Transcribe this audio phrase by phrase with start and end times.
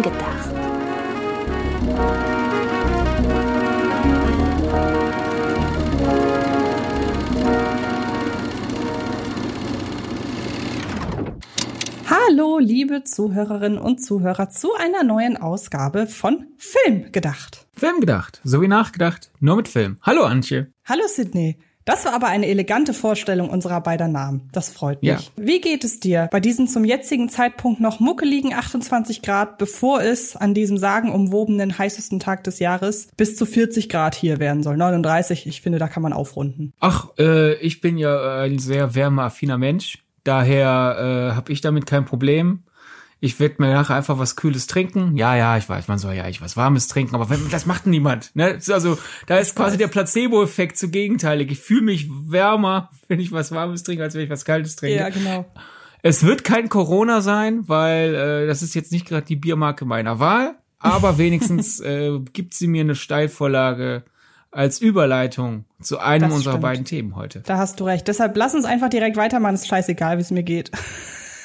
[0.00, 0.50] Film gedacht.
[12.08, 17.66] Hallo, liebe Zuhörerinnen und Zuhörer, zu einer neuen Ausgabe von Film gedacht.
[17.76, 19.98] Film gedacht, so wie nachgedacht, nur mit Film.
[20.02, 20.72] Hallo Antje.
[20.84, 21.58] Hallo Sydney.
[21.90, 24.48] Das war aber eine elegante Vorstellung unserer beider Namen.
[24.52, 25.10] Das freut mich.
[25.10, 25.18] Ja.
[25.34, 30.36] Wie geht es dir bei diesen zum jetzigen Zeitpunkt noch muckeligen 28 Grad, bevor es
[30.36, 34.76] an diesem sagenumwobenen heißesten Tag des Jahres bis zu 40 Grad hier werden soll?
[34.76, 36.74] 39, ich finde, da kann man aufrunden.
[36.78, 39.98] Ach, äh, ich bin ja ein sehr wärmeaffiner Mensch.
[40.22, 42.62] Daher äh, habe ich damit kein Problem.
[43.22, 45.14] Ich werde mir nachher einfach was Kühles trinken.
[45.16, 48.34] Ja, ja, ich weiß, man soll ja eigentlich was Warmes trinken, aber das macht niemand.
[48.34, 48.58] Ne?
[48.70, 51.50] Also da ist quasi der Placebo-Effekt zu gegenteilig.
[51.52, 54.96] Ich fühle mich wärmer, wenn ich was Warmes trinke, als wenn ich was Kaltes trinke.
[54.98, 55.44] Ja, genau.
[56.02, 60.18] Es wird kein Corona sein, weil äh, das ist jetzt nicht gerade die Biermarke meiner
[60.18, 64.04] Wahl, aber wenigstens äh, gibt sie mir eine Steilvorlage
[64.50, 66.62] als Überleitung zu einem Das unserer stimmt.
[66.62, 67.40] beiden Themen heute.
[67.40, 68.08] Da hast du recht.
[68.08, 69.54] Deshalb lass uns einfach direkt weitermachen.
[69.54, 70.70] Ist scheißegal, wie es mir geht.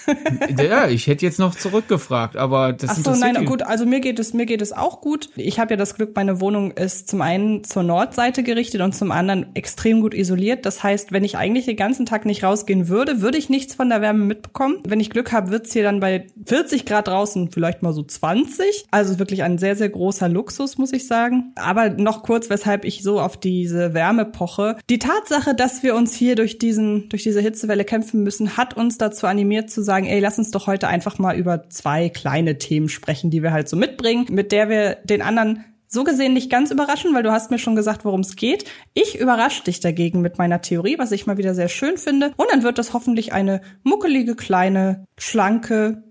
[0.58, 4.20] ja, ich hätte jetzt noch zurückgefragt, aber das Ach so, nein, gut, also mir geht
[4.20, 5.30] es, mir geht es auch gut.
[5.36, 9.12] Ich habe ja das Glück, meine Wohnung ist zum einen zur Nordseite gerichtet und zum
[9.12, 10.66] anderen extrem gut isoliert.
[10.66, 13.90] Das heißt, wenn ich eigentlich den ganzen Tag nicht rausgehen würde, würde ich nichts von
[13.90, 14.78] der Wärme mitbekommen.
[14.86, 18.86] Wenn ich Glück habe, wird's hier dann bei 40 Grad draußen vielleicht mal so 20.
[18.92, 21.54] Also wirklich ein sehr, sehr großer Luxus, muss ich sagen.
[21.56, 24.78] Aber noch kurz, weshalb ich so auf diese Wärme poche.
[24.90, 28.98] Die Tatsache, dass wir uns hier durch diesen, durch diese Hitzewelle kämpfen müssen, hat uns
[28.98, 32.90] dazu animiert zu sagen, ey, lass uns doch heute einfach mal über zwei kleine Themen
[32.90, 36.72] sprechen, die wir halt so mitbringen, mit der wir den anderen so gesehen nicht ganz
[36.72, 38.66] überraschen, weil du hast mir schon gesagt, worum es geht.
[38.94, 42.34] Ich überrasche dich dagegen mit meiner Theorie, was ich mal wieder sehr schön finde.
[42.38, 46.04] Und dann wird das hoffentlich eine muckelige, kleine, schlanke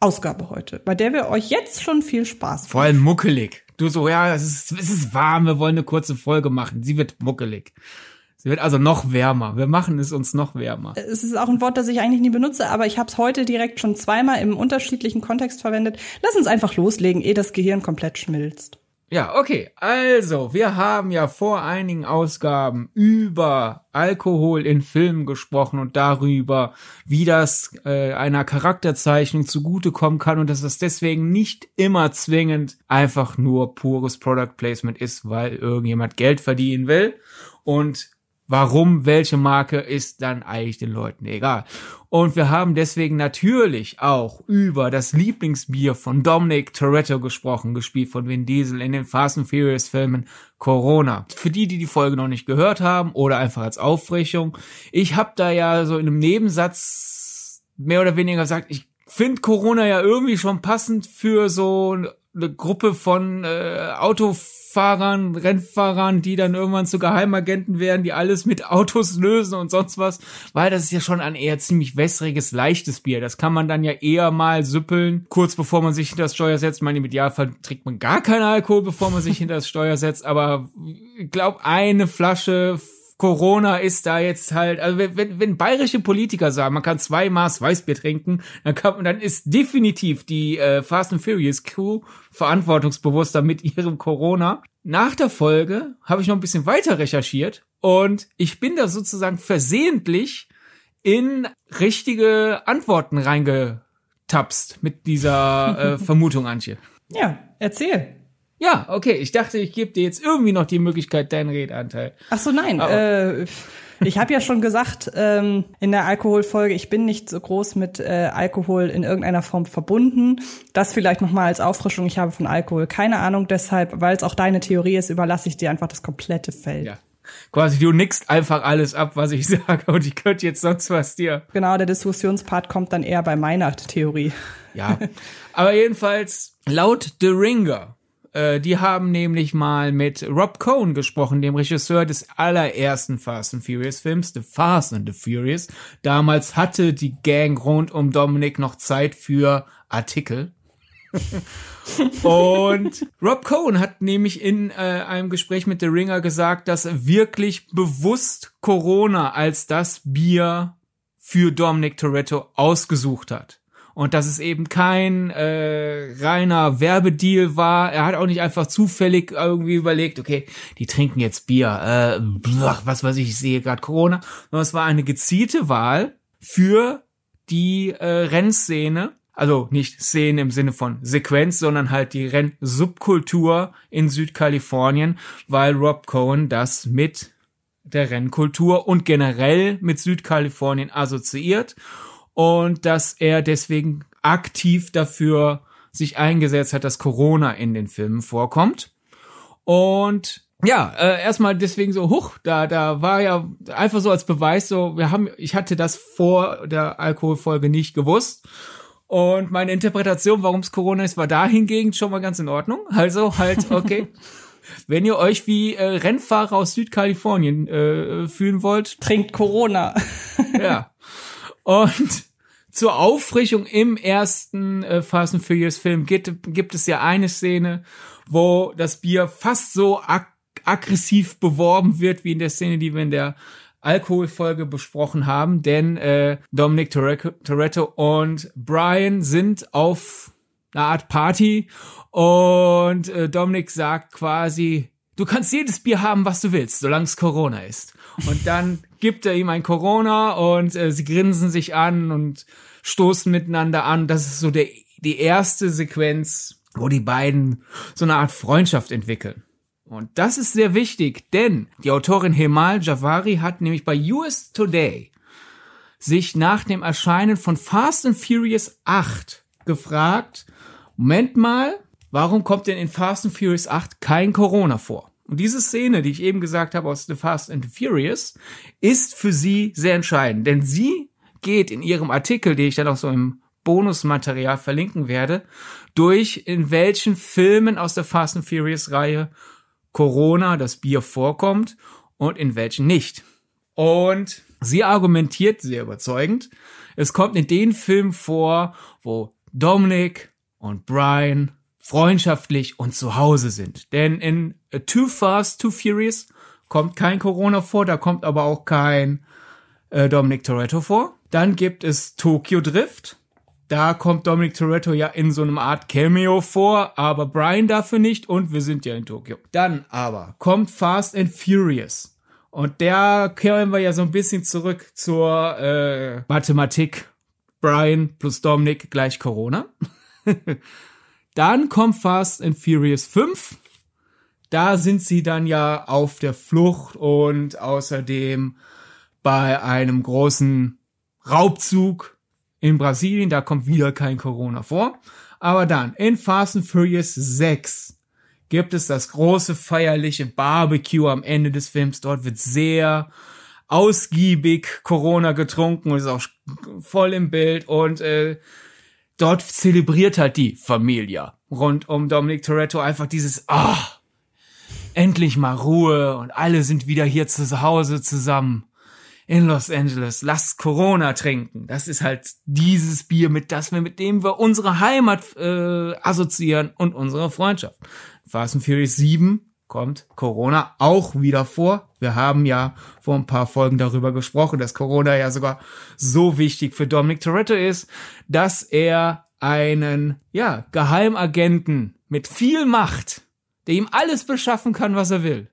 [0.00, 3.64] Ausgabe heute, bei der wir euch jetzt schon viel Spaß Vor allem muckelig.
[3.78, 6.82] Du so, ja, es ist, es ist warm, wir wollen eine kurze Folge machen.
[6.82, 7.72] Sie wird muckelig.
[8.40, 9.56] Sie wird also noch wärmer.
[9.56, 10.94] Wir machen es uns noch wärmer.
[10.96, 13.44] es ist auch ein Wort, das ich eigentlich nie benutze, aber ich habe es heute
[13.44, 15.98] direkt schon zweimal im unterschiedlichen Kontext verwendet.
[16.22, 18.78] Lass uns einfach loslegen, ehe das Gehirn komplett schmilzt.
[19.10, 19.70] Ja, okay.
[19.74, 26.74] Also, wir haben ja vor einigen Ausgaben über Alkohol in Filmen gesprochen und darüber,
[27.06, 33.38] wie das äh, einer Charakterzeichnung zugutekommen kann und dass das deswegen nicht immer zwingend einfach
[33.38, 37.14] nur pures Product Placement ist, weil irgendjemand Geld verdienen will.
[37.64, 38.10] Und
[38.48, 41.64] warum welche Marke ist dann eigentlich den Leuten egal.
[42.08, 48.26] Und wir haben deswegen natürlich auch über das Lieblingsbier von Dominic Toretto gesprochen, gespielt von
[48.26, 50.26] Vin Diesel in den Fast and Furious Filmen
[50.56, 51.26] Corona.
[51.36, 54.56] Für die, die die Folge noch nicht gehört haben oder einfach als Auffrischung,
[54.90, 59.86] ich habe da ja so in einem Nebensatz mehr oder weniger gesagt, ich finde Corona
[59.86, 61.96] ja irgendwie schon passend für so
[62.34, 68.66] eine Gruppe von äh, Autofahrern, Rennfahrern, die dann irgendwann zu Geheimagenten werden, die alles mit
[68.66, 70.20] Autos lösen und sonst was,
[70.52, 73.20] weil das ist ja schon ein eher ziemlich wässriges, leichtes Bier.
[73.20, 76.58] Das kann man dann ja eher mal süppeln, kurz bevor man sich hinter das Steuer
[76.58, 76.82] setzt.
[76.82, 80.24] Meine, im Idealfall trinkt man gar keinen Alkohol, bevor man sich hinter das Steuer setzt,
[80.24, 80.68] aber
[81.16, 82.78] ich glaube, eine Flasche
[83.18, 87.60] Corona ist da jetzt halt, also wenn, wenn, bayerische Politiker sagen, man kann zwei Maß
[87.60, 93.64] Weißbier trinken, dann kann, dann ist definitiv die äh, Fast and Furious Crew verantwortungsbewusster mit
[93.64, 94.62] ihrem Corona.
[94.84, 99.36] Nach der Folge habe ich noch ein bisschen weiter recherchiert und ich bin da sozusagen
[99.36, 100.48] versehentlich
[101.02, 101.48] in
[101.80, 106.78] richtige Antworten reingetapst mit dieser äh, Vermutung, Antje.
[107.10, 108.17] Ja, erzähl.
[108.58, 112.14] Ja, okay, ich dachte, ich gebe dir jetzt irgendwie noch die Möglichkeit, deinen Redeanteil.
[112.30, 112.80] Ach so, nein.
[112.80, 113.46] Äh,
[114.00, 117.98] ich habe ja schon gesagt ähm, in der Alkoholfolge, ich bin nicht so groß mit
[117.98, 120.40] äh, Alkohol in irgendeiner Form verbunden.
[120.72, 122.06] Das vielleicht noch mal als Auffrischung.
[122.06, 123.48] Ich habe von Alkohol keine Ahnung.
[123.48, 126.86] Deshalb, weil es auch deine Theorie ist, überlasse ich dir einfach das komplette Feld.
[126.86, 126.98] Ja.
[127.52, 131.16] Quasi, du nickst einfach alles ab, was ich sage und ich könnte jetzt sonst was
[131.16, 131.42] dir.
[131.52, 134.32] Genau, der Diskussionspart kommt dann eher bei meiner Theorie.
[134.74, 134.98] Ja.
[135.52, 137.97] Aber jedenfalls, laut The Ringer,
[138.38, 143.64] äh, die haben nämlich mal mit Rob Cohn gesprochen, dem Regisseur des allerersten Fast and
[143.64, 145.66] Furious Films, The Fast and the Furious.
[146.02, 150.52] Damals hatte die Gang rund um Dominic noch Zeit für Artikel.
[152.22, 157.06] Und Rob Cohn hat nämlich in äh, einem Gespräch mit The Ringer gesagt, dass er
[157.06, 160.76] wirklich bewusst Corona als das Bier
[161.16, 163.60] für Dominic Toretto ausgesucht hat.
[163.98, 167.92] Und dass es eben kein äh, reiner Werbedeal war.
[167.92, 170.46] Er hat auch nicht einfach zufällig irgendwie überlegt, okay,
[170.78, 172.20] die trinken jetzt Bier, äh,
[172.84, 174.20] was weiß ich, ich sehe gerade Corona.
[174.52, 177.02] Sondern es war eine gezielte Wahl für
[177.50, 184.08] die äh, Rennszene also nicht Szene im Sinne von Sequenz, sondern halt die Rennsubkultur in
[184.08, 185.18] Südkalifornien,
[185.48, 187.32] weil Rob Cohen das mit
[187.82, 191.74] der Rennkultur und generell mit Südkalifornien assoziiert
[192.38, 198.92] und dass er deswegen aktiv dafür sich eingesetzt hat, dass Corona in den Filmen vorkommt.
[199.64, 204.68] Und ja, äh, erstmal deswegen so, huch, da, da war ja einfach so als Beweis
[204.68, 208.46] so, wir haben, ich hatte das vor der Alkoholfolge nicht gewusst.
[209.08, 212.86] Und meine Interpretation, warum es Corona ist, war dahingegen schon mal ganz in Ordnung.
[212.90, 214.06] Also halt, okay.
[214.86, 219.00] Wenn ihr euch wie äh, Rennfahrer aus Südkalifornien äh, fühlen wollt.
[219.00, 219.96] Trinkt Corona.
[220.56, 220.92] ja.
[221.64, 222.27] Und
[222.78, 227.82] zur Auffrischung im ersten äh, Fast and Furious Film gibt, gibt es ja eine Szene,
[228.28, 230.26] wo das Bier fast so ag
[230.64, 233.36] aggressiv beworben wird, wie in der Szene, die wir in der
[233.80, 240.32] Alkoholfolge besprochen haben, denn äh, Dominic Toretto und Brian sind auf
[240.74, 241.68] einer Art Party
[242.10, 247.16] und äh, Dominic sagt quasi, du kannst jedes Bier haben, was du willst, solange es
[247.16, 247.94] Corona ist.
[248.26, 252.46] Und dann gibt er ihm ein Corona und äh, sie grinsen sich an und
[252.82, 254.06] stoßen miteinander an.
[254.06, 254.66] Das ist so der,
[254.98, 257.62] die erste Sequenz, wo die beiden
[257.94, 259.42] so eine Art Freundschaft entwickeln.
[259.84, 265.12] Und das ist sehr wichtig, denn die Autorin Hemal Javari hat nämlich bei US Today
[265.98, 270.46] sich nach dem Erscheinen von Fast and Furious 8 gefragt,
[270.96, 271.74] Moment mal,
[272.10, 275.10] warum kommt denn in Fast and Furious 8 kein Corona vor?
[275.24, 278.34] Und diese Szene, die ich eben gesagt habe aus The Fast and Furious,
[278.80, 281.07] ist für sie sehr entscheidend, denn sie
[281.40, 285.42] geht in ihrem Artikel, den ich dann auch so im Bonusmaterial verlinken werde,
[285.94, 289.30] durch in welchen Filmen aus der Fast and Furious Reihe
[289.92, 291.76] Corona, das Bier vorkommt
[292.16, 293.24] und in welchen nicht.
[293.74, 296.50] Und sie argumentiert sehr überzeugend.
[296.96, 303.92] Es kommt in den Filmen vor, wo Dominic und Brian freundschaftlich und zu Hause sind.
[303.92, 304.54] Denn in
[304.86, 306.28] Too Fast, Too Furious
[306.68, 309.24] kommt kein Corona vor, da kommt aber auch kein
[309.90, 311.17] äh, Dominic Toretto vor.
[311.30, 313.16] Dann gibt es Tokyo Drift.
[313.68, 318.28] Da kommt Dominic Toretto ja in so einem Art Cameo vor, aber Brian dafür nicht
[318.28, 319.36] und wir sind ja in Tokio.
[319.52, 322.18] Dann aber kommt Fast and Furious.
[322.50, 327.08] Und der kehren wir ja so ein bisschen zurück zur äh, Mathematik.
[327.60, 329.66] Brian plus Dominic gleich Corona.
[331.34, 333.58] dann kommt Fast and Furious 5.
[334.48, 338.56] Da sind sie dann ja auf der Flucht und außerdem
[339.22, 340.77] bei einem großen
[341.30, 342.18] Raubzug
[342.60, 344.98] in Brasilien, da kommt wieder kein Corona vor.
[345.40, 347.98] Aber dann in Fast and Furious 6
[348.48, 352.00] gibt es das große feierliche Barbecue am Ende des Films.
[352.00, 353.10] Dort wird sehr
[353.68, 356.22] ausgiebig Corona getrunken und ist auch
[356.80, 358.38] voll im Bild und äh,
[359.18, 363.76] dort zelebriert halt die Familie rund um Dominic Toretto einfach dieses ah
[364.94, 368.64] endlich mal Ruhe und alle sind wieder hier zu Hause zusammen
[369.28, 371.66] in Los Angeles, lasst Corona trinken.
[371.66, 376.72] Das ist halt dieses Bier, mit das wir, mit dem wir unsere Heimat äh, assoziieren
[376.76, 377.76] und unsere Freundschaft.
[378.26, 381.90] Fast and Furious 7 kommt Corona auch wieder vor.
[382.00, 385.60] Wir haben ja vor ein paar Folgen darüber gesprochen, dass Corona ja sogar
[385.98, 387.86] so wichtig für Dominic Toretto ist,
[388.28, 393.26] dass er einen, ja, Geheimagenten mit viel Macht,
[393.66, 395.50] der ihm alles beschaffen kann, was er will,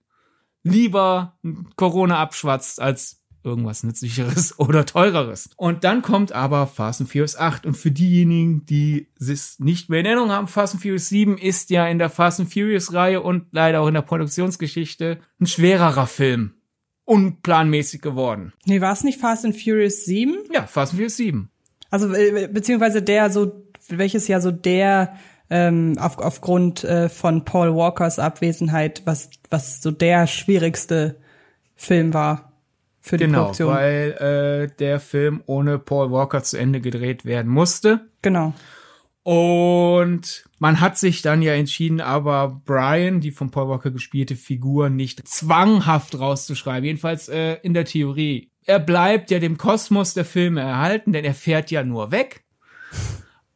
[0.63, 1.37] lieber
[1.75, 5.49] Corona abschwatzt, als irgendwas nützlicheres oder teureres.
[5.55, 9.99] Und dann kommt aber Fast and Furious 8 und für diejenigen, die es nicht mehr
[9.99, 13.21] in Erinnerung haben, Fast and Furious 7 ist ja in der Fast and Furious Reihe
[13.21, 16.53] und leider auch in der Produktionsgeschichte ein schwererer Film.
[17.05, 18.51] Unplanmäßig geworden.
[18.65, 20.35] Nee, war es nicht Fast and Furious 7?
[20.51, 21.49] Ja, Fast and Furious 7.
[21.91, 25.15] Also, äh, beziehungsweise der so, welches ja so der
[25.49, 31.17] ähm, auf, aufgrund äh, von Paul Walkers Abwesenheit, was, was so der schwierigste
[31.75, 32.54] Film war
[33.05, 33.71] für die genau, Produktion.
[33.71, 38.07] weil äh, der Film ohne Paul Walker zu Ende gedreht werden musste.
[38.23, 38.55] Genau.
[39.21, 44.89] Und man hat sich dann ja entschieden, aber Brian, die von Paul Walker gespielte Figur,
[44.89, 46.83] nicht zwanghaft rauszuschreiben.
[46.83, 48.49] Jedenfalls äh, in der Theorie.
[48.65, 52.43] Er bleibt ja dem Kosmos der Filme erhalten, denn er fährt ja nur weg.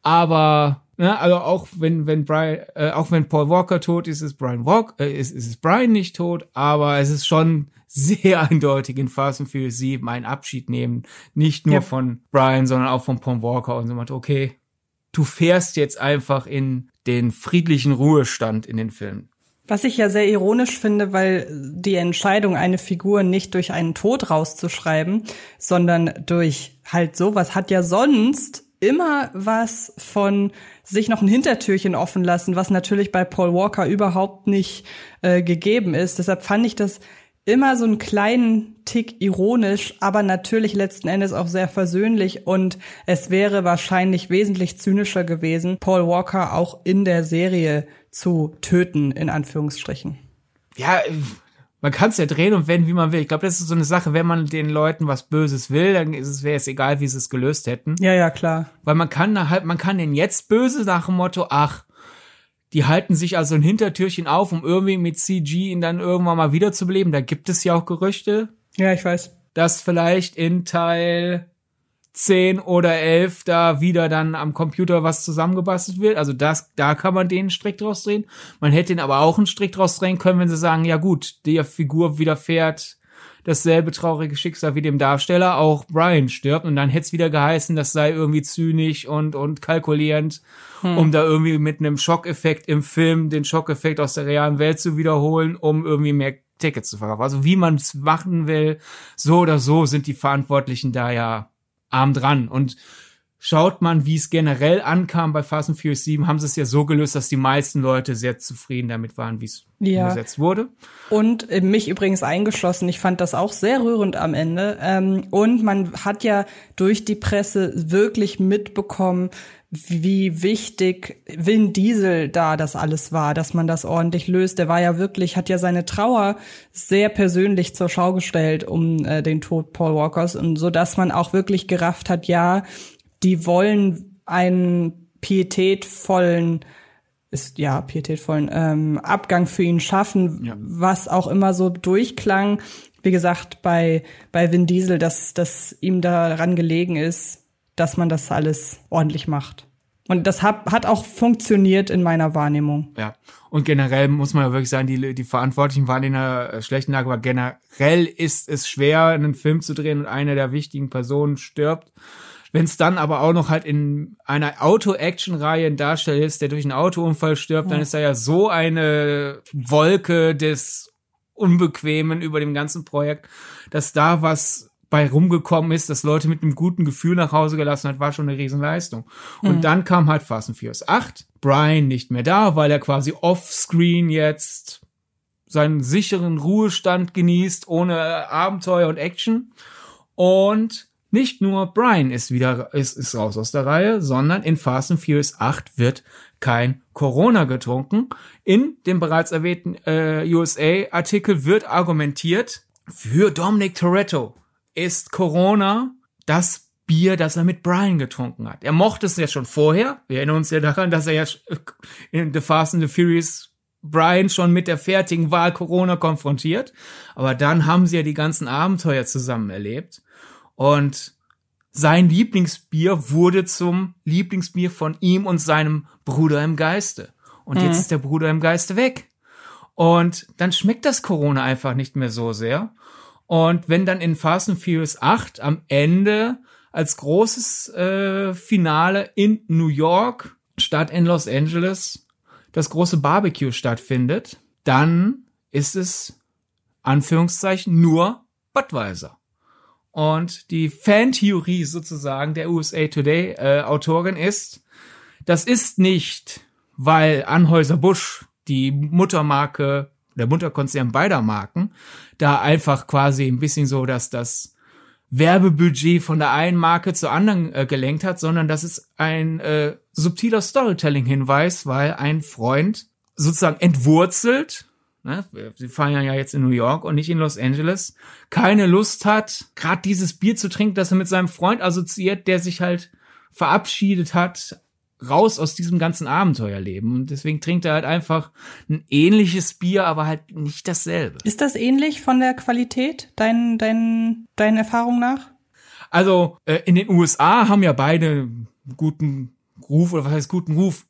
[0.02, 4.34] Aber ne, also auch wenn wenn Brian, äh, auch wenn Paul Walker tot ist, ist
[4.34, 6.46] Brian Walker, äh, ist, ist Brian nicht tot.
[6.52, 11.02] Aber es ist schon sehr eindeutig in Fast and Furious 7 einen Abschied nehmen.
[11.34, 11.80] Nicht nur ja.
[11.80, 14.60] von Brian, sondern auch von Paul Walker und so macht, okay,
[15.12, 19.28] du fährst jetzt einfach in den friedlichen Ruhestand in den Filmen.
[19.66, 24.30] Was ich ja sehr ironisch finde, weil die Entscheidung, eine Figur nicht durch einen Tod
[24.30, 25.24] rauszuschreiben,
[25.58, 32.24] sondern durch halt sowas, hat ja sonst immer was von sich noch ein Hintertürchen offen
[32.24, 34.86] lassen, was natürlich bei Paul Walker überhaupt nicht
[35.22, 36.18] äh, gegeben ist.
[36.18, 36.98] Deshalb fand ich das
[37.44, 43.30] immer so einen kleinen Tick ironisch, aber natürlich letzten Endes auch sehr versöhnlich und es
[43.30, 50.18] wäre wahrscheinlich wesentlich zynischer gewesen, Paul Walker auch in der Serie zu töten, in Anführungsstrichen.
[50.76, 51.00] Ja,
[51.80, 53.20] man kann es ja drehen und wenden, wie man will.
[53.20, 56.12] Ich glaube, das ist so eine Sache, wenn man den Leuten was Böses will, dann
[56.12, 57.94] ist es, wäre es egal, wie sie es gelöst hätten.
[58.00, 58.70] Ja, ja, klar.
[58.82, 61.84] Weil man kann halt, man kann den jetzt böse nach dem Motto, ach,
[62.72, 66.52] die halten sich also ein Hintertürchen auf, um irgendwie mit CG ihn dann irgendwann mal
[66.52, 67.12] wiederzubeleben.
[67.12, 68.48] Da gibt es ja auch Gerüchte.
[68.76, 69.36] Ja, ich weiß.
[69.54, 71.50] Dass vielleicht in Teil
[72.12, 76.16] 10 oder 11 da wieder dann am Computer was zusammengebastelt wird.
[76.16, 78.26] Also das, da kann man den Strick draus drehen.
[78.60, 81.46] Man hätte ihn aber auch einen Strick draus drehen können, wenn sie sagen, ja gut,
[81.46, 82.98] der Figur widerfährt
[83.44, 87.76] dasselbe traurige Schicksal wie dem Darsteller, auch Brian stirbt und dann hätte es wieder geheißen,
[87.76, 90.42] das sei irgendwie zynisch und, und kalkulierend,
[90.82, 90.98] hm.
[90.98, 94.96] um da irgendwie mit einem Schockeffekt im Film den Schockeffekt aus der realen Welt zu
[94.96, 97.22] wiederholen, um irgendwie mehr Tickets zu verkaufen.
[97.22, 98.78] Also wie man es machen will,
[99.16, 101.50] so oder so sind die Verantwortlichen da ja
[101.88, 102.76] arm dran und
[103.42, 106.66] Schaut man, wie es generell ankam bei Fast and Furious 7, haben sie es ja
[106.66, 110.02] so gelöst, dass die meisten Leute sehr zufrieden damit waren, wie es ja.
[110.02, 110.68] umgesetzt wurde.
[111.08, 112.86] Und mich übrigens eingeschlossen.
[112.90, 114.76] Ich fand das auch sehr rührend am Ende.
[114.82, 116.44] Ähm, und man hat ja
[116.76, 119.30] durch die Presse wirklich mitbekommen,
[119.70, 124.58] wie wichtig Vin Diesel da das alles war, dass man das ordentlich löst.
[124.58, 126.36] Der war ja wirklich, hat ja seine Trauer
[126.72, 131.10] sehr persönlich zur Schau gestellt um äh, den Tod Paul Walkers und so, dass man
[131.10, 132.64] auch wirklich gerafft hat, ja,
[133.22, 136.60] die wollen einen pietätvollen
[137.32, 140.56] ist ja pietätvollen ähm, Abgang für ihn schaffen, ja.
[140.58, 142.60] was auch immer so durchklang.
[143.02, 147.44] Wie gesagt, bei bei Vin Diesel, dass dass ihm daran gelegen ist,
[147.76, 149.66] dass man das alles ordentlich macht.
[150.10, 152.92] Und das hat, hat auch funktioniert in meiner Wahrnehmung.
[152.98, 153.14] Ja.
[153.48, 156.90] Und generell muss man ja wirklich sagen, die, die Verantwortlichen waren in einer äh, schlechten
[156.90, 161.36] Lage, aber generell ist es schwer, einen Film zu drehen und eine der wichtigen Personen
[161.36, 161.92] stirbt.
[162.52, 166.64] Wenn es dann aber auch noch halt in einer Auto-Action-Reihe ein Darsteller ist, der durch
[166.64, 167.74] einen Autounfall stirbt, ja.
[167.74, 170.92] dann ist da ja so eine Wolke des
[171.34, 173.28] Unbequemen über dem ganzen Projekt,
[173.70, 177.88] dass da was bei rumgekommen ist, dass Leute mit einem guten Gefühl nach Hause gelassen
[177.88, 179.08] hat, war schon eine Riesenleistung.
[179.40, 179.60] Und mhm.
[179.62, 181.26] dann kam halt Fast and Furious 8.
[181.40, 184.80] Brian nicht mehr da, weil er quasi offscreen jetzt
[185.46, 189.52] seinen sicheren Ruhestand genießt, ohne Abenteuer und Action.
[190.16, 194.90] Und nicht nur Brian ist wieder, ist, ist raus aus der Reihe, sondern in Fast
[194.90, 196.04] and Furious 8 wird
[196.40, 198.08] kein Corona getrunken.
[198.44, 204.34] In dem bereits erwähnten äh, USA-Artikel wird argumentiert, für Dominic Toretto
[204.74, 205.94] ist Corona
[206.26, 208.64] das Bier, das er mit Brian getrunken hat.
[208.64, 210.02] Er mochte es ja schon vorher.
[210.08, 211.24] Wir erinnern uns ja daran, dass er ja
[212.10, 213.50] in The Fast and the Furious
[213.82, 216.72] Brian schon mit der fertigen Wahl Corona konfrontiert.
[217.14, 220.02] Aber dann haben sie ja die ganzen Abenteuer zusammen erlebt.
[220.60, 221.14] Und
[221.70, 227.14] sein Lieblingsbier wurde zum Lieblingsbier von ihm und seinem Bruder im Geiste.
[227.46, 227.64] Und mhm.
[227.64, 229.08] jetzt ist der Bruder im Geiste weg.
[229.74, 232.74] Und dann schmeckt das Corona einfach nicht mehr so sehr.
[233.24, 236.36] Und wenn dann in Fast and Furious 8 am Ende
[236.72, 242.06] als großes äh, Finale in New York statt in Los Angeles
[242.52, 246.20] das große Barbecue stattfindet, dann ist es
[246.82, 249.19] Anführungszeichen nur Budweiser.
[249.92, 254.62] Und die Fantheorie sozusagen der USA Today äh, Autorin ist,
[255.24, 256.40] das ist nicht,
[256.76, 261.72] weil Anhäuser Busch die Muttermarke, der Mutterkonzern beider Marken,
[262.18, 264.54] da einfach quasi ein bisschen so, dass das
[265.10, 269.76] Werbebudget von der einen Marke zur anderen äh, gelenkt hat, sondern das ist ein äh,
[269.92, 274.69] subtiler Storytelling-Hinweis, weil ein Freund sozusagen entwurzelt
[275.02, 277.94] ne, sie feiern ja jetzt in New York und nicht in Los Angeles,
[278.30, 282.38] keine Lust hat, gerade dieses Bier zu trinken, das er mit seinem Freund assoziiert, der
[282.38, 282.90] sich halt
[283.30, 284.60] verabschiedet hat,
[285.08, 286.94] raus aus diesem ganzen Abenteuerleben.
[286.94, 288.30] Und deswegen trinkt er halt einfach
[288.68, 291.18] ein ähnliches Bier, aber halt nicht dasselbe.
[291.24, 295.30] Ist das ähnlich von der Qualität, dein, dein, deine Erfahrung nach?
[295.90, 298.28] Also, äh, in den USA haben ja beide
[298.76, 299.34] guten
[299.68, 300.86] Ruf, oder was heißt guten Ruf?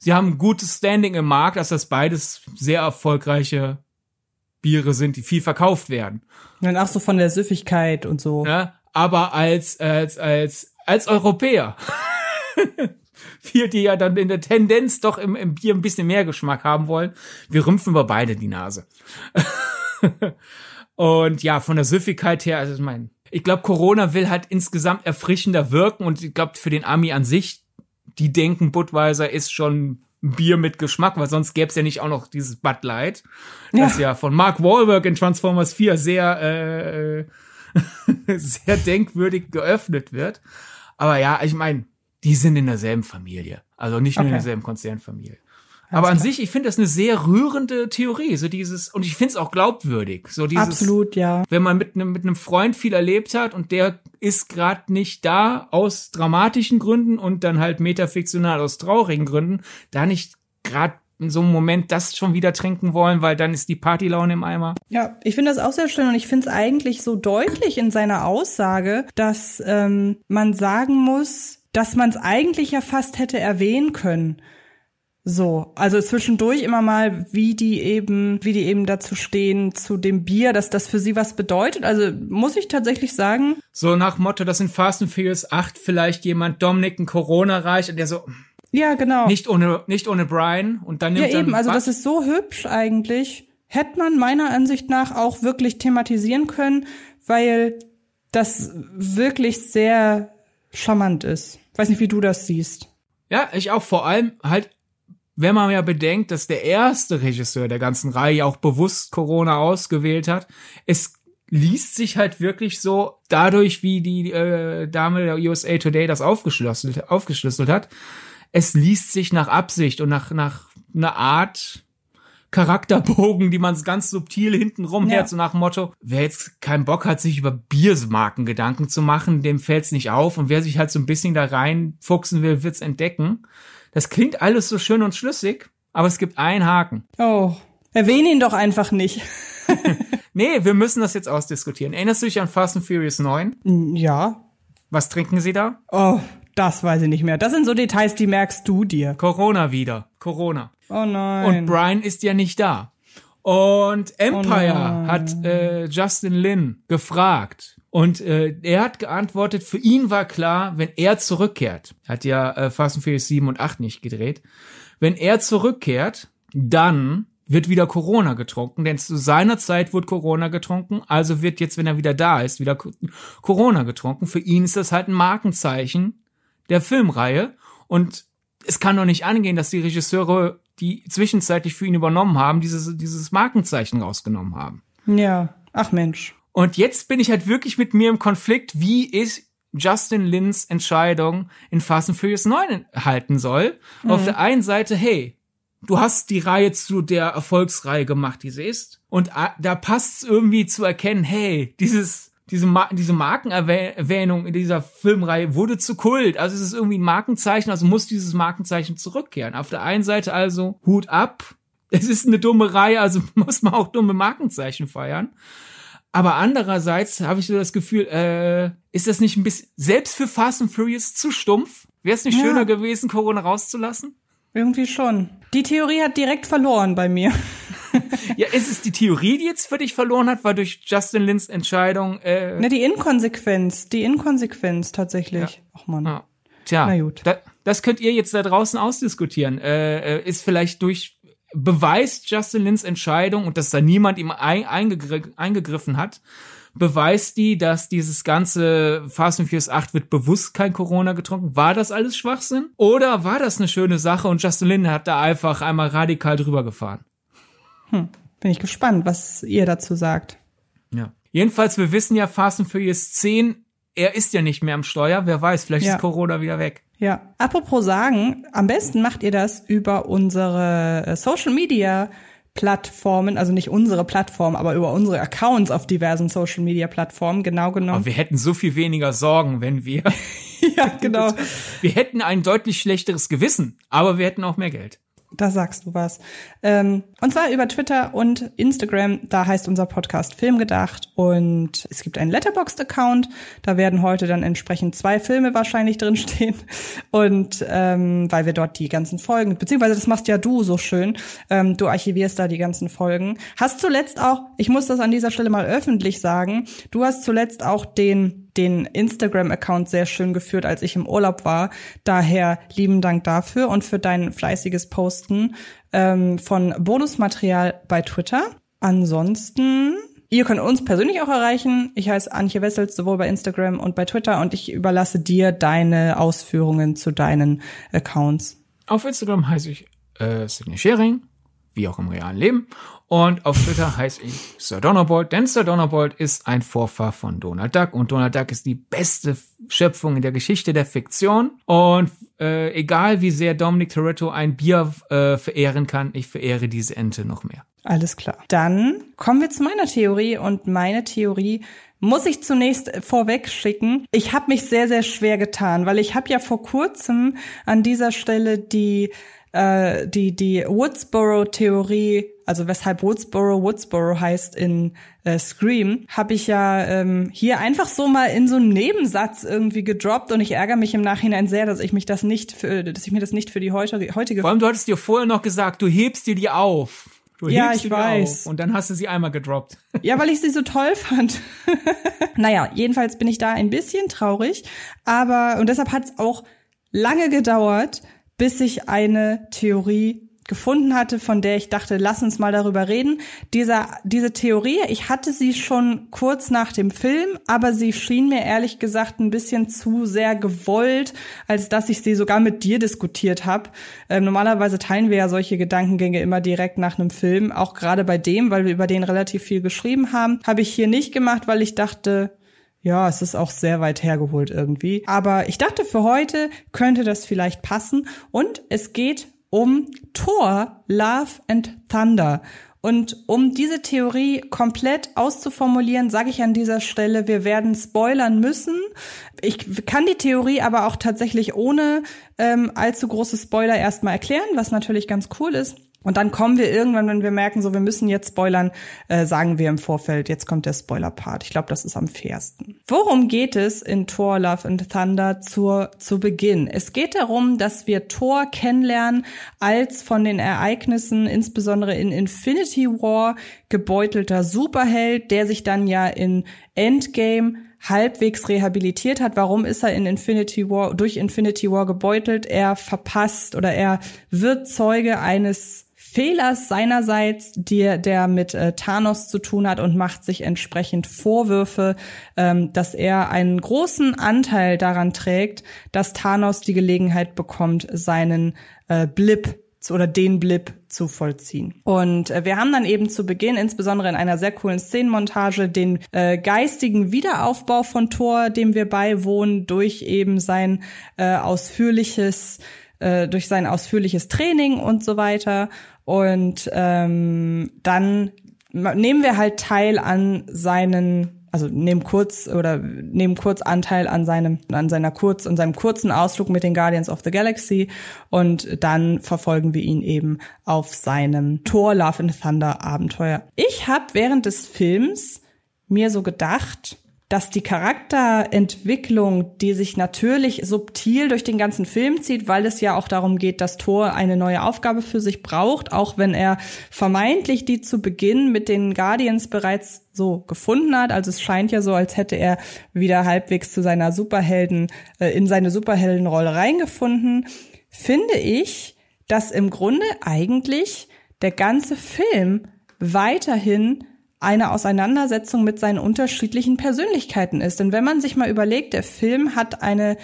[0.00, 3.78] Sie haben ein gutes Standing im Markt, dass das beides sehr erfolgreiche
[4.60, 6.22] Biere sind, die viel verkauft werden.
[6.60, 8.44] Und auch so von der Süffigkeit und so.
[8.44, 11.76] Ja, aber als, als, als, als Europäer.
[13.52, 16.64] wir, die ja dann in der Tendenz doch im, im Bier ein bisschen mehr Geschmack
[16.64, 17.12] haben wollen,
[17.48, 18.86] wir rümpfen über beide die Nase.
[20.96, 25.06] und ja, von der Süffigkeit her, also ich meine, ich glaube, Corona will halt insgesamt
[25.06, 27.64] erfrischender wirken und ich glaube, für den Ami an sich,
[28.18, 32.08] die denken, Budweiser ist schon Bier mit Geschmack, weil sonst gäbe es ja nicht auch
[32.08, 33.22] noch dieses Bud Light,
[33.72, 37.26] das ja, ja von Mark Wahlberg in Transformers 4 sehr,
[38.26, 40.42] äh, sehr denkwürdig geöffnet wird.
[40.98, 41.84] Aber ja, ich meine,
[42.22, 43.62] die sind in derselben Familie.
[43.76, 44.28] Also nicht nur okay.
[44.28, 45.38] in derselben Konzernfamilie.
[45.90, 46.24] Aber an klar.
[46.24, 49.50] sich, ich finde das eine sehr rührende Theorie, so dieses und ich finde es auch
[49.50, 51.42] glaubwürdig, so dieses Absolut, ja.
[51.48, 55.24] Wenn man mit einem mit einem Freund viel erlebt hat und der ist gerade nicht
[55.24, 61.28] da aus dramatischen Gründen und dann halt metafiktional aus traurigen Gründen, da nicht gerade in
[61.28, 64.74] so einem Moment das schon wieder trinken wollen, weil dann ist die Partylaune im Eimer.
[64.88, 67.90] Ja, ich finde das auch sehr schön und ich finde es eigentlich so deutlich in
[67.90, 73.92] seiner Aussage, dass ähm, man sagen muss, dass man es eigentlich ja fast hätte erwähnen
[73.92, 74.40] können.
[75.22, 80.24] So, also zwischendurch immer mal, wie die eben, wie die eben dazu stehen zu dem
[80.24, 81.84] Bier, dass das für sie was bedeutet.
[81.84, 83.56] Also muss ich tatsächlich sagen.
[83.70, 87.90] So nach Motto, dass in Fast and Furious 8 vielleicht jemand Dominik ein Corona reicht
[87.90, 88.24] und der so.
[88.72, 89.26] Ja, genau.
[89.26, 91.84] Nicht ohne, nicht ohne Brian und dann nimmt Ja, eben, also was?
[91.84, 93.48] das ist so hübsch eigentlich.
[93.66, 96.86] Hätte man meiner Ansicht nach auch wirklich thematisieren können,
[97.26, 97.78] weil
[98.32, 100.32] das wirklich sehr
[100.72, 101.58] charmant ist.
[101.76, 102.88] Weiß nicht, wie du das siehst.
[103.28, 104.70] Ja, ich auch vor allem halt
[105.40, 110.28] wenn man ja bedenkt, dass der erste Regisseur der ganzen Reihe auch bewusst Corona ausgewählt
[110.28, 110.46] hat,
[110.84, 111.14] es
[111.48, 117.08] liest sich halt wirklich so dadurch, wie die äh, Dame der USA Today das aufgeschlüsselt,
[117.10, 117.88] aufgeschlüsselt hat.
[118.52, 121.84] Es liest sich nach Absicht und nach, nach einer Art
[122.50, 125.16] Charakterbogen, die man ganz subtil hintenrum ja.
[125.16, 129.02] hört, so nach dem Motto, wer jetzt keinen Bock hat, sich über Biermarken Gedanken zu
[129.02, 132.62] machen, dem fällt's nicht auf und wer sich halt so ein bisschen da reinfuchsen will,
[132.62, 133.46] wird's entdecken.
[133.92, 137.04] Das klingt alles so schön und schlüssig, aber es gibt einen Haken.
[137.18, 137.54] Oh,
[137.92, 139.22] erwähne ihn doch einfach nicht.
[140.32, 141.92] nee, wir müssen das jetzt ausdiskutieren.
[141.92, 143.56] Erinnerst du dich an Fast and Furious 9?
[143.94, 144.44] Ja.
[144.90, 145.80] Was trinken sie da?
[145.90, 146.20] Oh,
[146.54, 147.38] das weiß ich nicht mehr.
[147.38, 149.14] Das sind so Details, die merkst du dir.
[149.14, 150.08] Corona wieder.
[150.18, 150.72] Corona.
[150.88, 151.46] Oh nein.
[151.46, 152.92] Und Brian ist ja nicht da.
[153.42, 160.10] Und Empire oh hat äh, Justin Lin gefragt, und äh, er hat geantwortet, für ihn
[160.10, 164.00] war klar, wenn er zurückkehrt, hat ja äh, Fast and Furious 7 und 8 nicht
[164.00, 164.42] gedreht,
[165.00, 171.02] wenn er zurückkehrt, dann wird wieder Corona getrunken, denn zu seiner Zeit wurde Corona getrunken,
[171.08, 172.78] also wird jetzt, wenn er wieder da ist, wieder
[173.42, 174.28] Corona getrunken.
[174.28, 176.22] Für ihn ist das halt ein Markenzeichen
[176.68, 177.56] der Filmreihe
[177.88, 178.24] und
[178.64, 182.96] es kann doch nicht angehen, dass die Regisseure, die zwischenzeitlich für ihn übernommen haben, dieses,
[182.96, 184.84] dieses Markenzeichen rausgenommen haben.
[185.06, 186.36] Ja, ach Mensch.
[186.52, 191.48] Und jetzt bin ich halt wirklich mit mir im Konflikt, wie ist Justin Lins Entscheidung
[191.70, 193.78] in Fast and Furious 9 halten soll.
[194.02, 194.10] Mhm.
[194.10, 195.36] Auf der einen Seite, hey,
[195.82, 199.00] du hast die Reihe zu der Erfolgsreihe gemacht, die sie ist.
[199.08, 204.82] Und da passt es irgendwie zu erkennen, hey, dieses, diese, Mar diese Markenerwähnung in dieser
[204.82, 206.36] Filmreihe wurde zu Kult.
[206.36, 209.54] Also es ist irgendwie ein Markenzeichen, also muss dieses Markenzeichen zurückkehren.
[209.54, 211.54] Auf der einen Seite also Hut ab.
[211.92, 215.30] Es ist eine dumme Reihe, also muss man auch dumme Markenzeichen feiern.
[216.12, 220.26] Aber andererseits habe ich so das Gefühl, äh, ist das nicht ein bisschen, selbst für
[220.26, 221.86] Fast and Furious zu stumpf?
[222.02, 222.44] Wäre es nicht ja.
[222.44, 224.16] schöner gewesen, Corona rauszulassen?
[224.52, 225.30] Irgendwie schon.
[225.54, 227.32] Die Theorie hat direkt verloren bei mir.
[228.36, 231.48] ja, ist es die Theorie, die jetzt für dich verloren hat, war durch Justin Lins
[231.48, 232.18] Entscheidung?
[232.20, 235.42] Äh ne, die Inkonsequenz, die Inkonsequenz tatsächlich.
[235.56, 235.62] Ja.
[235.74, 236.06] Ach man.
[236.06, 236.24] Ah.
[236.64, 237.20] Tja, Na gut.
[237.24, 239.58] Da, das könnt ihr jetzt da draußen ausdiskutieren.
[239.58, 241.19] Äh, äh ist vielleicht durch
[241.54, 246.20] beweist Justin Lins Entscheidung und dass da niemand ihm eingegr eingegriffen hat,
[246.74, 251.56] beweist die, dass dieses ganze Fast and Furious 8 wird bewusst kein Corona getrunken.
[251.56, 252.70] War das alles Schwachsinn?
[252.76, 256.64] Oder war das eine schöne Sache und Justin Lin hat da einfach einmal radikal drüber
[256.64, 257.04] gefahren?
[257.90, 258.08] Hm,
[258.38, 260.38] bin ich gespannt, was ihr dazu sagt.
[260.94, 261.12] Ja.
[261.32, 265.26] Jedenfalls, wir wissen ja, Fast and Furious 10, er ist ja nicht mehr am Steuer.
[265.26, 265.94] Wer weiß, vielleicht ja.
[265.94, 266.84] ist Corona wieder weg.
[267.00, 267.34] Ja.
[267.38, 272.10] Apropos sagen, am besten macht ihr das über unsere äh, Social Media
[272.52, 277.72] Plattformen, also nicht unsere Plattform, aber über unsere Accounts auf diversen Social Media Plattformen, genau
[277.72, 277.96] genommen.
[277.96, 280.02] Aber wir hätten so viel weniger Sorgen, wenn wir.
[280.76, 281.32] ja, genau.
[281.80, 285.00] Wir hätten ein deutlich schlechteres Gewissen, aber wir hätten auch mehr Geld.
[285.32, 286.18] Da sagst du was.
[286.62, 289.20] Ähm, und zwar über Twitter und Instagram.
[289.28, 291.12] Da heißt unser Podcast Filmgedacht.
[291.14, 293.28] Und es gibt einen Letterboxd-Account.
[293.62, 296.56] Da werden heute dann entsprechend zwei Filme wahrscheinlich drinstehen.
[297.12, 301.16] Und ähm, weil wir dort die ganzen Folgen, beziehungsweise das machst ja du so schön.
[301.48, 303.38] Ähm, du archivierst da die ganzen Folgen.
[303.56, 307.64] Hast zuletzt auch, ich muss das an dieser Stelle mal öffentlich sagen, du hast zuletzt
[307.64, 311.70] auch den den Instagram-Account sehr schön geführt, als ich im Urlaub war.
[312.04, 315.54] Daher lieben Dank dafür und für dein fleißiges Posten
[315.92, 318.42] ähm, von Bonusmaterial bei Twitter.
[318.80, 319.96] Ansonsten
[320.32, 321.90] Ihr könnt uns persönlich auch erreichen.
[321.96, 326.20] Ich heiße Antje Wessels, sowohl bei Instagram und bei Twitter und ich überlasse dir deine
[326.20, 328.62] Ausführungen zu deinen Accounts.
[328.86, 329.86] Auf Instagram heiße ich
[330.20, 331.22] äh, Sidney Schering,
[331.80, 332.66] wie auch im realen Leben.
[333.08, 337.74] Und auf Twitter heiße ich Sir Donnerbolt, denn Sir Donnerbolt ist ein Vorfahr von Donald
[337.74, 339.36] Duck und Donald Duck ist die beste
[339.68, 341.52] Schöpfung in der Geschichte der Fiktion.
[341.64, 346.96] Und äh, egal wie sehr Dominic Toretto ein Bier äh, verehren kann, ich verehre diese
[346.96, 347.64] Ente noch mehr.
[347.82, 348.36] Alles klar.
[348.48, 351.64] Dann kommen wir zu meiner Theorie und meine Theorie
[351.98, 354.06] muss ich zunächst vorweg schicken.
[354.12, 358.12] Ich habe mich sehr, sehr schwer getan, weil ich habe ja vor kurzem an dieser
[358.12, 359.10] Stelle die
[359.52, 364.92] äh, die die Woodsboro-Theorie, also weshalb Woodsboro Woodsboro heißt in
[365.24, 369.84] äh, Scream, habe ich ja ähm, hier einfach so mal in so einem Nebensatz irgendwie
[369.84, 373.06] gedroppt und ich ärgere mich im Nachhinein sehr, dass ich mich das nicht für, dass
[373.06, 374.42] ich mir das nicht für die heutige heutige.
[374.42, 377.08] Vor allem, du hattest dir vorher noch gesagt, du hebst dir die auf.
[377.40, 378.46] Du ja, ich weiß.
[378.46, 379.78] und dann hast du sie einmal gedroppt.
[380.02, 381.40] Ja, weil ich sie so toll fand.
[382.36, 384.64] naja, jedenfalls bin ich da ein bisschen traurig.
[385.04, 386.44] Aber, und deshalb hat es auch
[386.90, 388.02] lange gedauert,
[388.40, 393.20] bis ich eine Theorie gefunden hatte, von der ich dachte, lass uns mal darüber reden.
[393.52, 398.42] Dieser, diese Theorie, ich hatte sie schon kurz nach dem Film, aber sie schien mir
[398.42, 401.12] ehrlich gesagt ein bisschen zu sehr gewollt,
[401.48, 403.68] als dass ich sie sogar mit dir diskutiert habe.
[404.08, 408.16] Ähm, normalerweise teilen wir ja solche Gedankengänge immer direkt nach einem Film, auch gerade bei
[408.16, 410.40] dem, weil wir über den relativ viel geschrieben haben.
[410.46, 412.32] Habe ich hier nicht gemacht, weil ich dachte,
[412.82, 415.02] ja, es ist auch sehr weit hergeholt irgendwie.
[415.06, 418.08] Aber ich dachte, für heute könnte das vielleicht passen.
[418.30, 422.42] Und es geht um Thor, Love and Thunder.
[422.82, 428.74] Und um diese Theorie komplett auszuformulieren, sage ich an dieser Stelle, wir werden spoilern müssen.
[429.42, 432.02] Ich kann die Theorie aber auch tatsächlich ohne
[432.38, 435.76] ähm, allzu große Spoiler erstmal erklären, was natürlich ganz cool ist.
[436.02, 438.70] Und dann kommen wir irgendwann, wenn wir merken, so wir müssen jetzt spoilern,
[439.08, 441.44] äh, sagen wir im Vorfeld, jetzt kommt der Spoiler-Part.
[441.44, 442.80] Ich glaube, das ist am fairsten.
[442.86, 446.68] Worum geht es in Thor Love and Thunder zur, zu Beginn?
[446.68, 449.26] Es geht darum, dass wir Thor kennenlernen
[449.58, 453.36] als von den Ereignissen, insbesondere in Infinity War,
[453.68, 459.36] gebeutelter Superheld, der sich dann ja in Endgame halbwegs rehabilitiert hat.
[459.36, 462.46] Warum ist er in Infinity War, durch Infinity War gebeutelt?
[462.46, 469.38] Er verpasst oder er wird Zeuge eines Fehlers seinerseits, die, der mit äh, Thanos zu
[469.38, 471.94] tun hat und macht sich entsprechend Vorwürfe,
[472.36, 478.56] ähm, dass er einen großen Anteil daran trägt, dass Thanos die Gelegenheit bekommt, seinen
[478.88, 481.80] äh, Blip oder den Blip zu vollziehen.
[481.84, 486.00] Und äh, wir haben dann eben zu Beginn, insbesondere in einer sehr coolen Szenenmontage, den
[486.10, 490.82] äh, geistigen Wiederaufbau von Thor, dem wir beiwohnen, durch eben sein
[491.16, 492.58] äh, ausführliches
[493.00, 495.70] äh, durch sein ausführliches Training und so weiter.
[496.04, 498.32] Und ähm, dann
[498.72, 504.58] nehmen wir halt teil an seinen also nehmen kurz oder nehmen kurz Anteil an seinem
[504.70, 507.88] an seiner kurz an seinem kurzen Ausflug mit den Guardians of the Galaxy
[508.28, 513.42] und dann verfolgen wir ihn eben auf seinem Thor Love and Thunder Abenteuer.
[513.56, 515.42] Ich habe während des Films
[515.88, 516.98] mir so gedacht,
[517.30, 522.96] dass die Charakterentwicklung, die sich natürlich subtil durch den ganzen Film zieht, weil es ja
[522.96, 526.58] auch darum geht, dass Thor eine neue Aufgabe für sich braucht, auch wenn er
[526.90, 531.12] vermeintlich die zu Beginn mit den Guardians bereits so gefunden hat.
[531.12, 532.58] Also es scheint ja so, als hätte er
[532.92, 534.88] wieder halbwegs zu seiner Superhelden,
[535.20, 537.46] äh, in seine Superheldenrolle reingefunden,
[537.88, 538.96] finde ich,
[539.28, 541.08] dass im Grunde eigentlich
[541.42, 542.66] der ganze Film
[542.98, 544.02] weiterhin
[544.40, 547.78] eine Auseinandersetzung mit seinen unterschiedlichen Persönlichkeiten ist.
[547.78, 550.16] Denn wenn man sich mal überlegt, der Film hat eine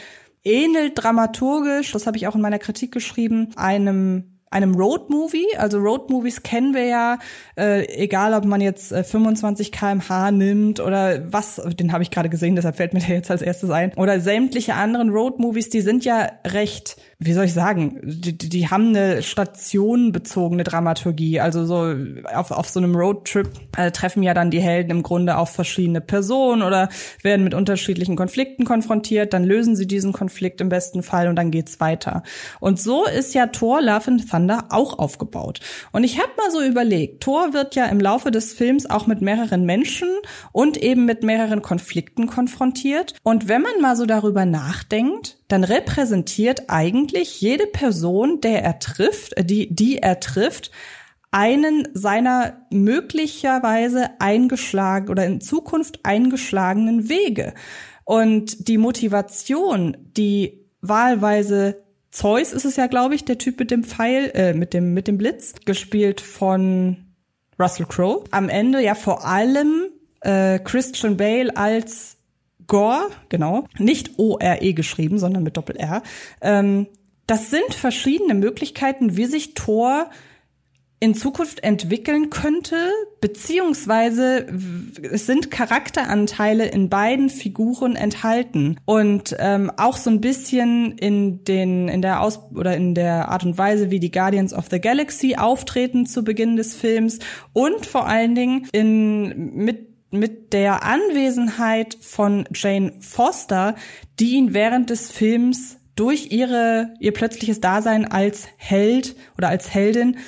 [0.42, 5.56] ähnelt dramaturgisch, das habe ich auch in meiner Kritik geschrieben, einem einem Roadmovie.
[5.58, 7.18] Also Roadmovies kennen wir ja,
[7.58, 12.28] äh, egal ob man jetzt äh, 25 kmh nimmt oder was, den habe ich gerade
[12.28, 13.92] gesehen, deshalb fällt mir der jetzt als erstes ein.
[13.94, 18.88] Oder sämtliche anderen Roadmovies, die sind ja recht wie soll ich sagen, die, die haben
[18.88, 21.40] eine stationenbezogene Dramaturgie.
[21.40, 21.94] Also so
[22.34, 26.02] auf, auf so einem Roadtrip äh, treffen ja dann die Helden im Grunde auf verschiedene
[26.02, 26.90] Personen oder
[27.22, 29.32] werden mit unterschiedlichen Konflikten konfrontiert.
[29.32, 32.22] Dann lösen sie diesen Konflikt im besten Fall und dann geht's weiter.
[32.60, 35.60] Und so ist ja Thor Love and Thunder auch aufgebaut.
[35.92, 39.22] Und ich habe mal so überlegt, Thor wird ja im Laufe des Films auch mit
[39.22, 40.08] mehreren Menschen
[40.52, 43.14] und eben mit mehreren Konflikten konfrontiert.
[43.22, 49.36] Und wenn man mal so darüber nachdenkt, dann repräsentiert eigentlich jede Person, der er trifft,
[49.36, 50.70] äh, die, die er trifft,
[51.30, 57.52] einen seiner möglicherweise eingeschlagen oder in Zukunft eingeschlagenen Wege.
[58.04, 63.84] Und die Motivation, die wahlweise Zeus ist es ja, glaube ich, der Typ mit dem
[63.84, 66.96] Pfeil, äh, mit dem, mit dem Blitz, gespielt von
[67.58, 68.24] Russell Crowe.
[68.30, 69.88] Am Ende ja vor allem
[70.22, 72.15] äh, Christian Bale als
[72.66, 76.02] Gore, genau, nicht O-R-E geschrieben, sondern mit Doppel-R.
[76.40, 76.86] Ähm,
[77.26, 80.10] das sind verschiedene Möglichkeiten, wie sich Thor
[80.98, 82.76] in Zukunft entwickeln könnte,
[83.20, 84.46] beziehungsweise
[85.02, 91.88] es sind Charakteranteile in beiden Figuren enthalten und ähm, auch so ein bisschen in den
[91.88, 95.36] in der Aus oder in der Art und Weise, wie die Guardians of the Galaxy
[95.36, 97.18] auftreten zu Beginn des Films
[97.52, 103.74] und vor allen Dingen in mit mit der Anwesenheit von Jane Foster,
[104.18, 110.18] die ihn während des Films durch ihre ihr plötzliches Dasein als Held oder als Heldin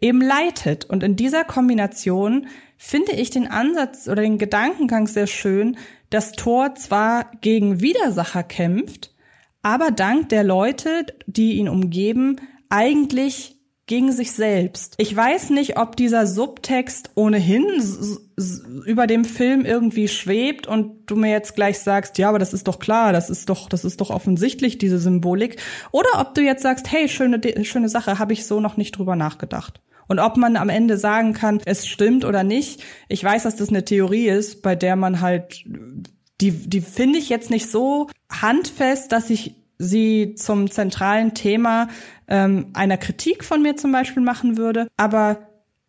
[0.00, 0.84] eben leitet.
[0.84, 2.46] Und in dieser Kombination
[2.76, 5.76] finde ich den Ansatz oder den Gedankengang sehr schön,
[6.10, 9.14] dass Thor zwar gegen Widersacher kämpft,
[9.62, 12.36] aber dank der Leute, die ihn umgeben,
[12.68, 13.55] eigentlich
[13.86, 14.94] gegen sich selbst.
[14.98, 17.64] Ich weiß nicht, ob dieser Subtext ohnehin
[18.84, 22.66] über dem Film irgendwie schwebt und du mir jetzt gleich sagst, ja, aber das ist
[22.66, 25.56] doch klar, das ist doch, das ist doch offensichtlich diese Symbolik,
[25.92, 29.14] oder ob du jetzt sagst, hey, schöne schöne Sache, habe ich so noch nicht drüber
[29.14, 29.80] nachgedacht.
[30.08, 33.68] Und ob man am Ende sagen kann, es stimmt oder nicht, ich weiß, dass das
[33.68, 35.64] eine Theorie ist, bei der man halt,
[36.40, 41.88] die, die finde ich jetzt nicht so handfest, dass ich sie zum zentralen Thema
[42.28, 44.88] ähm, einer Kritik von mir zum Beispiel machen würde.
[44.96, 45.38] Aber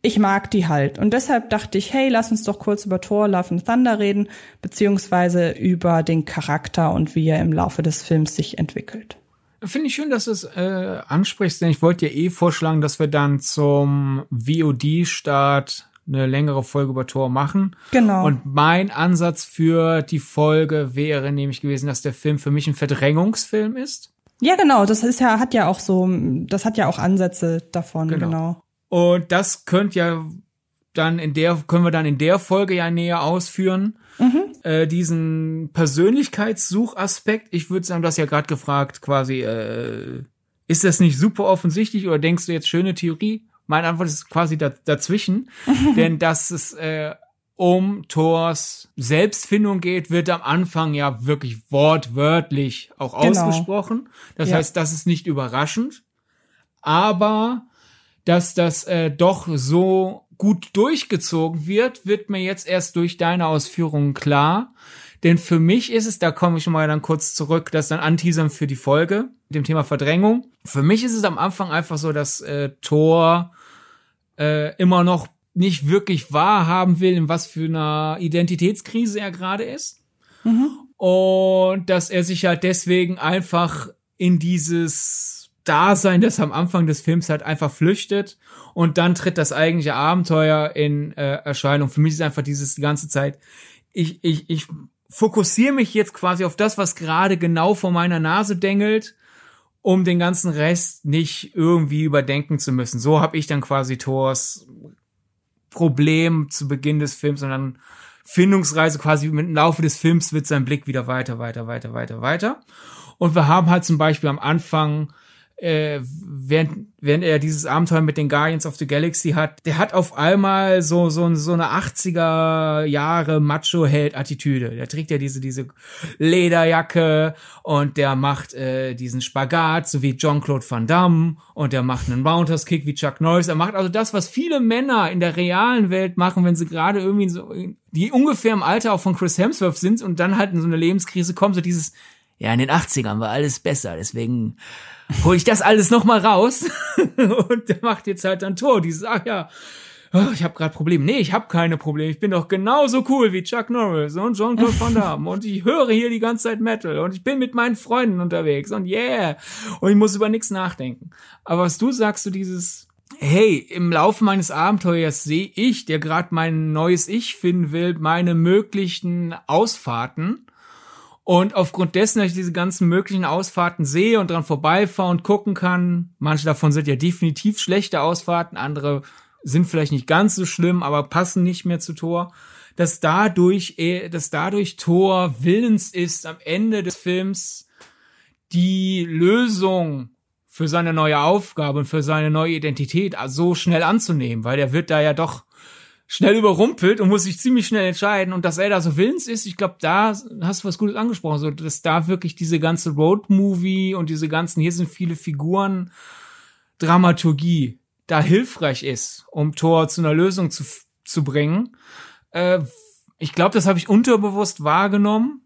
[0.01, 0.99] ich mag die halt.
[0.99, 4.29] Und deshalb dachte ich, hey, lass uns doch kurz über Thor, Love and Thunder reden,
[4.61, 9.17] beziehungsweise über den Charakter und wie er im Laufe des Films sich entwickelt.
[9.63, 12.99] Finde ich schön, dass du es äh, ansprichst, denn ich wollte dir eh vorschlagen, dass
[12.99, 17.75] wir dann zum VOD-Start eine längere Folge über Tor machen.
[17.91, 18.25] Genau.
[18.25, 22.75] Und mein Ansatz für die Folge wäre nämlich gewesen, dass der Film für mich ein
[22.75, 24.13] Verdrängungsfilm ist.
[24.39, 24.85] Ja, genau.
[24.85, 26.07] Das ist ja, hat ja auch so,
[26.45, 28.25] das hat ja auch Ansätze davon, genau.
[28.25, 28.63] genau.
[28.89, 30.25] Und das könnte ja
[30.93, 33.97] dann in der, können wir dann in der Folge ja näher ausführen.
[34.19, 34.43] Mhm.
[34.63, 37.49] Äh, diesen Persönlichkeitssuchaspekt.
[37.51, 40.23] Ich würde sagen, du hast ja gerade gefragt, quasi, äh,
[40.67, 43.46] ist das nicht super offensichtlich oder denkst du jetzt schöne Theorie?
[43.67, 45.49] Meine Antwort ist quasi da, dazwischen,
[45.95, 47.13] denn dass es äh,
[47.55, 53.47] um Thors Selbstfindung geht, wird am Anfang ja wirklich wortwörtlich auch genau.
[53.47, 54.09] ausgesprochen.
[54.35, 54.57] Das ja.
[54.57, 56.03] heißt, das ist nicht überraschend,
[56.81, 57.63] aber
[58.25, 64.13] dass das äh, doch so gut durchgezogen wird, wird mir jetzt erst durch deine Ausführungen
[64.13, 64.73] klar.
[65.23, 68.49] Denn für mich ist es, da komme ich mal dann kurz zurück, das dann anteasern
[68.49, 70.47] für die Folge, dem Thema Verdrängung.
[70.63, 73.51] Für mich ist es am Anfang einfach so, dass äh, Thor
[74.37, 80.03] äh, immer noch nicht wirklich wahrhaben will, in was für einer Identitätskrise er gerade ist.
[80.43, 80.69] Mhm.
[80.97, 87.29] Und dass er sich halt deswegen einfach in dieses Dasein, das am Anfang des Films
[87.29, 88.37] halt einfach flüchtet
[88.73, 91.89] und dann tritt das eigentliche Abenteuer in äh, Erscheinung.
[91.89, 93.39] Für mich ist einfach dieses die ganze Zeit,
[93.91, 94.67] ich, ich, ich
[95.09, 99.15] fokussiere mich jetzt quasi auf das, was gerade genau vor meiner Nase dengelt
[99.87, 102.99] um den ganzen Rest nicht irgendwie überdenken zu müssen.
[102.99, 104.67] So habe ich dann quasi Thors
[105.69, 107.79] Problem zu Beginn des Films und dann
[108.25, 112.21] Findungsreise quasi mit dem Laufe des Films wird sein Blick wieder weiter, weiter, weiter, weiter,
[112.21, 112.59] weiter.
[113.17, 115.13] Und wir haben halt zum Beispiel am Anfang
[115.59, 119.91] äh, während, während er dieses Abenteuer mit den Guardians of the Galaxy hat, der hat
[119.91, 124.69] auf einmal so, so, so eine 80er Jahre Macho-Held-Attitüde.
[124.69, 125.67] Der trägt ja diese, diese
[126.19, 132.07] Lederjacke und der macht äh, diesen Spagat, so wie Jean-Claude Van Damme und der macht
[132.07, 133.47] einen Roundhouse-Kick wie Chuck Norris.
[133.47, 136.99] Er macht also das, was viele Männer in der realen Welt machen, wenn sie gerade
[136.99, 137.51] irgendwie so,
[137.91, 140.77] die ungefähr im Alter auch von Chris Hemsworth sind und dann halt in so eine
[140.77, 141.93] Lebenskrise kommen, so dieses,
[142.37, 144.57] ja, in den 80ern war alles besser, deswegen
[145.23, 146.65] hol ich das alles noch mal raus
[147.49, 148.81] und der macht jetzt halt dann Tor.
[148.81, 149.49] Dieses, ach ja,
[150.13, 151.03] oh, ich habe gerade Probleme.
[151.03, 152.11] Nee, ich habe keine Probleme.
[152.11, 155.91] Ich bin doch genauso cool wie Chuck Norris und Jean-Claude Van Damme und ich höre
[155.91, 159.37] hier die ganze Zeit Metal und ich bin mit meinen Freunden unterwegs und yeah
[159.79, 161.11] und ich muss über nichts nachdenken.
[161.43, 162.87] Aber was du sagst, du dieses
[163.19, 168.35] Hey, im Laufe meines Abenteuers sehe ich, der gerade mein neues Ich finden will, meine
[168.35, 170.46] möglichen Ausfahrten
[171.27, 175.55] und aufgrund dessen, dass ich diese ganzen möglichen Ausfahrten sehe und dran vorbeifahre und gucken
[175.55, 179.01] kann, manche davon sind ja definitiv schlechte Ausfahrten, andere
[179.43, 182.31] sind vielleicht nicht ganz so schlimm, aber passen nicht mehr zu Tor,
[182.77, 183.75] dass dadurch,
[184.09, 187.67] dass dadurch Tor willens ist, am Ende des Films
[188.53, 190.11] die Lösung
[190.45, 194.89] für seine neue Aufgabe und für seine neue Identität so schnell anzunehmen, weil der wird
[194.89, 195.43] da ja doch
[196.07, 199.45] schnell überrumpelt und muss sich ziemlich schnell entscheiden und dass er da so willens ist,
[199.45, 203.93] ich glaube, da hast du was Gutes angesprochen, so dass da wirklich diese ganze Road-Movie
[203.93, 205.91] und diese ganzen, hier sind viele Figuren,
[206.79, 210.63] Dramaturgie da hilfreich ist, um Thor zu einer Lösung zu,
[211.03, 211.75] zu bringen.
[212.31, 212.59] Äh,
[213.19, 215.41] Ich glaube, das habe ich unterbewusst wahrgenommen,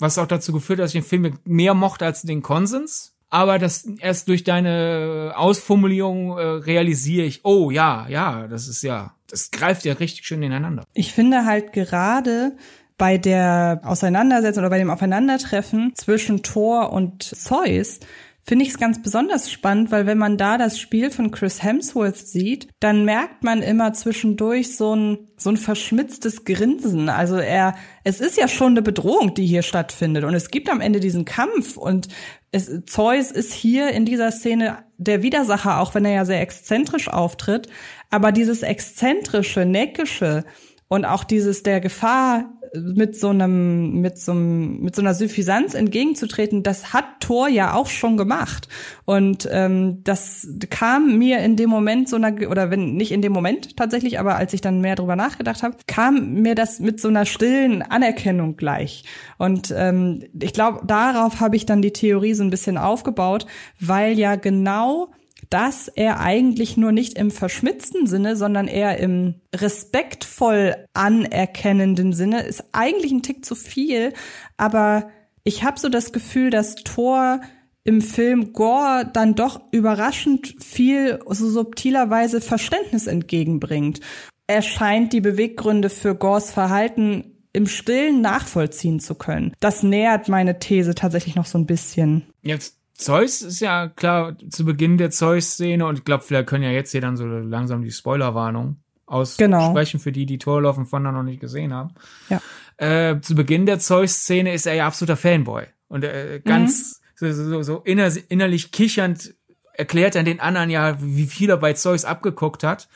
[0.00, 3.13] was auch dazu geführt hat, dass ich den Film mehr mochte als den Konsens.
[3.30, 9.14] Aber das erst durch deine Ausformulierung äh, realisiere ich, oh ja, ja, das ist ja,
[9.28, 10.84] das greift ja richtig schön ineinander.
[10.94, 12.56] Ich finde halt gerade
[12.96, 17.98] bei der Auseinandersetzung oder bei dem Aufeinandertreffen zwischen Thor und Zeus
[18.46, 22.18] finde ich es ganz besonders spannend, weil wenn man da das Spiel von Chris Hemsworth
[22.18, 27.08] sieht, dann merkt man immer zwischendurch so ein, so ein verschmitztes Grinsen.
[27.08, 30.24] Also er, es ist ja schon eine Bedrohung, die hier stattfindet.
[30.24, 32.08] Und es gibt am Ende diesen Kampf und
[32.54, 37.08] es, Zeus ist hier in dieser Szene der Widersacher, auch wenn er ja sehr exzentrisch
[37.08, 37.68] auftritt.
[38.10, 40.44] Aber dieses exzentrische, neckische
[40.88, 45.74] und auch dieses der Gefahr mit so einem, mit so einem, mit so einer Suffisanz
[45.74, 48.68] entgegenzutreten, das hat Thor ja auch schon gemacht.
[49.04, 53.32] Und ähm, das kam mir in dem Moment so einer, oder wenn nicht in dem
[53.32, 57.08] Moment tatsächlich, aber als ich dann mehr drüber nachgedacht habe, kam mir das mit so
[57.08, 59.04] einer stillen Anerkennung gleich.
[59.38, 63.46] Und ähm, ich glaube, darauf habe ich dann die Theorie so ein bisschen aufgebaut,
[63.78, 65.12] weil ja genau
[65.54, 72.64] dass er eigentlich nur nicht im verschmitzten Sinne, sondern eher im respektvoll anerkennenden Sinne ist
[72.72, 74.14] eigentlich ein Tick zu viel,
[74.56, 75.10] aber
[75.44, 77.40] ich habe so das Gefühl, dass Thor
[77.84, 84.00] im Film Gore dann doch überraschend viel so subtilerweise Verständnis entgegenbringt.
[84.48, 89.52] Er scheint die Beweggründe für Gores Verhalten im Stillen nachvollziehen zu können.
[89.60, 92.24] Das nähert meine These tatsächlich noch so ein bisschen.
[92.42, 96.70] Jetzt Zeus ist ja klar zu Beginn der Zeus-Szene und ich glaube, vielleicht können ja
[96.70, 98.76] jetzt hier dann so langsam die Spoilerwarnung
[99.06, 100.02] aussprechen genau.
[100.02, 101.94] für die, die Torlauf und Fonda noch nicht gesehen haben.
[102.28, 102.40] Ja.
[102.76, 107.32] Äh, zu Beginn der Zeus-Szene ist er ja absoluter Fanboy und äh, ganz mhm.
[107.32, 109.34] so, so, so inner, innerlich kichernd
[109.72, 112.88] erklärt er den anderen ja, wie viel er bei Zeus abgeguckt hat.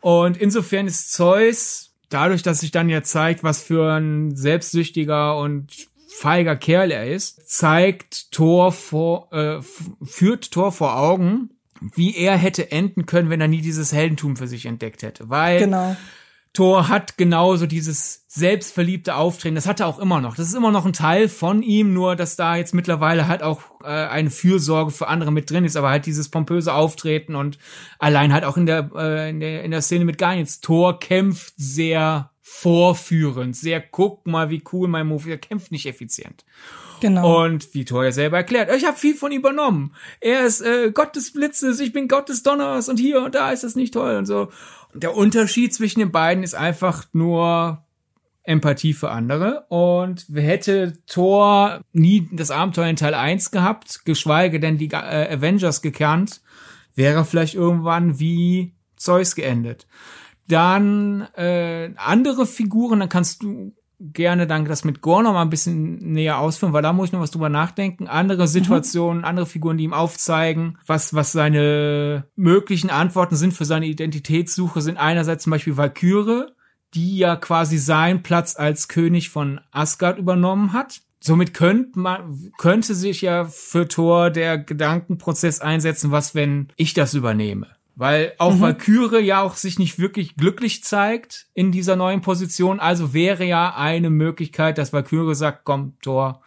[0.00, 5.72] Und insofern ist Zeus dadurch, dass sich dann ja zeigt, was für ein selbstsüchtiger und
[6.12, 9.60] feiger Kerl er ist, zeigt Thor vor, äh,
[10.04, 14.46] führt Thor vor Augen, wie er hätte enden können, wenn er nie dieses Heldentum für
[14.46, 15.28] sich entdeckt hätte.
[15.28, 15.96] Weil genau.
[16.52, 19.54] Thor hat genauso dieses selbstverliebte Auftreten.
[19.54, 20.36] Das hat er auch immer noch.
[20.36, 23.62] Das ist immer noch ein Teil von ihm, nur dass da jetzt mittlerweile halt auch
[23.82, 27.58] äh, eine Fürsorge für andere mit drin ist, aber halt dieses pompöse Auftreten und
[27.98, 30.60] allein halt auch in der, äh, in der, in der Szene mit Garnitz.
[30.60, 36.44] Thor kämpft sehr vorführend, sehr guck mal, wie cool mein Move, er kämpft nicht effizient.
[37.00, 37.44] Genau.
[37.44, 39.94] Und wie Thor ja selber erklärt, ich habe viel von ihm übernommen.
[40.20, 43.50] Er ist äh, Gott des Blitzes, ich bin Gott des Donners und hier und da
[43.50, 44.50] ist das nicht toll und so.
[44.92, 47.84] Und der Unterschied zwischen den beiden ist einfach nur
[48.44, 49.64] Empathie für andere.
[49.68, 55.82] Und hätte Thor nie das Abenteuer in Teil 1 gehabt, geschweige denn die äh, Avengers
[55.82, 56.42] gekannt,
[56.94, 59.86] wäre vielleicht irgendwann wie Zeus geendet.
[60.48, 65.50] Dann äh, andere Figuren, dann kannst du gerne dann das mit Gore noch mal ein
[65.50, 68.08] bisschen näher ausführen, weil da muss ich noch was drüber nachdenken.
[68.08, 69.24] Andere Situationen, mhm.
[69.24, 74.96] andere Figuren, die ihm aufzeigen, was, was seine möglichen Antworten sind für seine Identitätssuche, sind
[74.96, 76.46] einerseits zum Beispiel Valkyrie,
[76.94, 81.00] die ja quasi seinen Platz als König von Asgard übernommen hat.
[81.20, 87.14] Somit könnte man, könnte sich ja für Thor der Gedankenprozess einsetzen, was wenn ich das
[87.14, 87.68] übernehme?
[87.94, 88.60] Weil auch mhm.
[88.60, 92.80] Valkyrie ja auch sich nicht wirklich glücklich zeigt in dieser neuen Position.
[92.80, 96.40] Also wäre ja eine Möglichkeit, dass Valkyrie sagt, komm, Thor,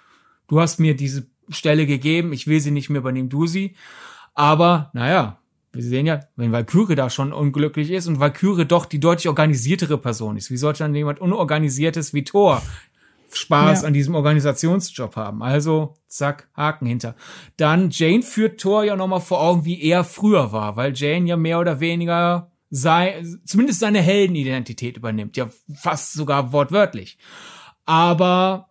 [0.48, 3.76] du hast mir diese Stelle gegeben, ich will sie nicht mehr übernehmen, du sie.
[4.34, 5.40] Aber, naja,
[5.72, 9.98] wir sehen ja, wenn Valkyrie da schon unglücklich ist und Valkyrie doch die deutlich organisiertere
[9.98, 12.62] Person ist, wie sollte dann jemand unorganisiertes wie Thor
[13.32, 13.88] Spaß ja.
[13.88, 15.42] an diesem Organisationsjob haben.
[15.42, 17.16] Also, zack, Haken hinter.
[17.58, 21.38] Dann Jane führt Thor ja nochmal vor Augen, wie er früher war, weil Jane ja
[21.38, 27.18] mehr oder weniger sei, zumindest seine Heldenidentität übernimmt, ja fast sogar wortwörtlich.
[27.86, 28.70] Aber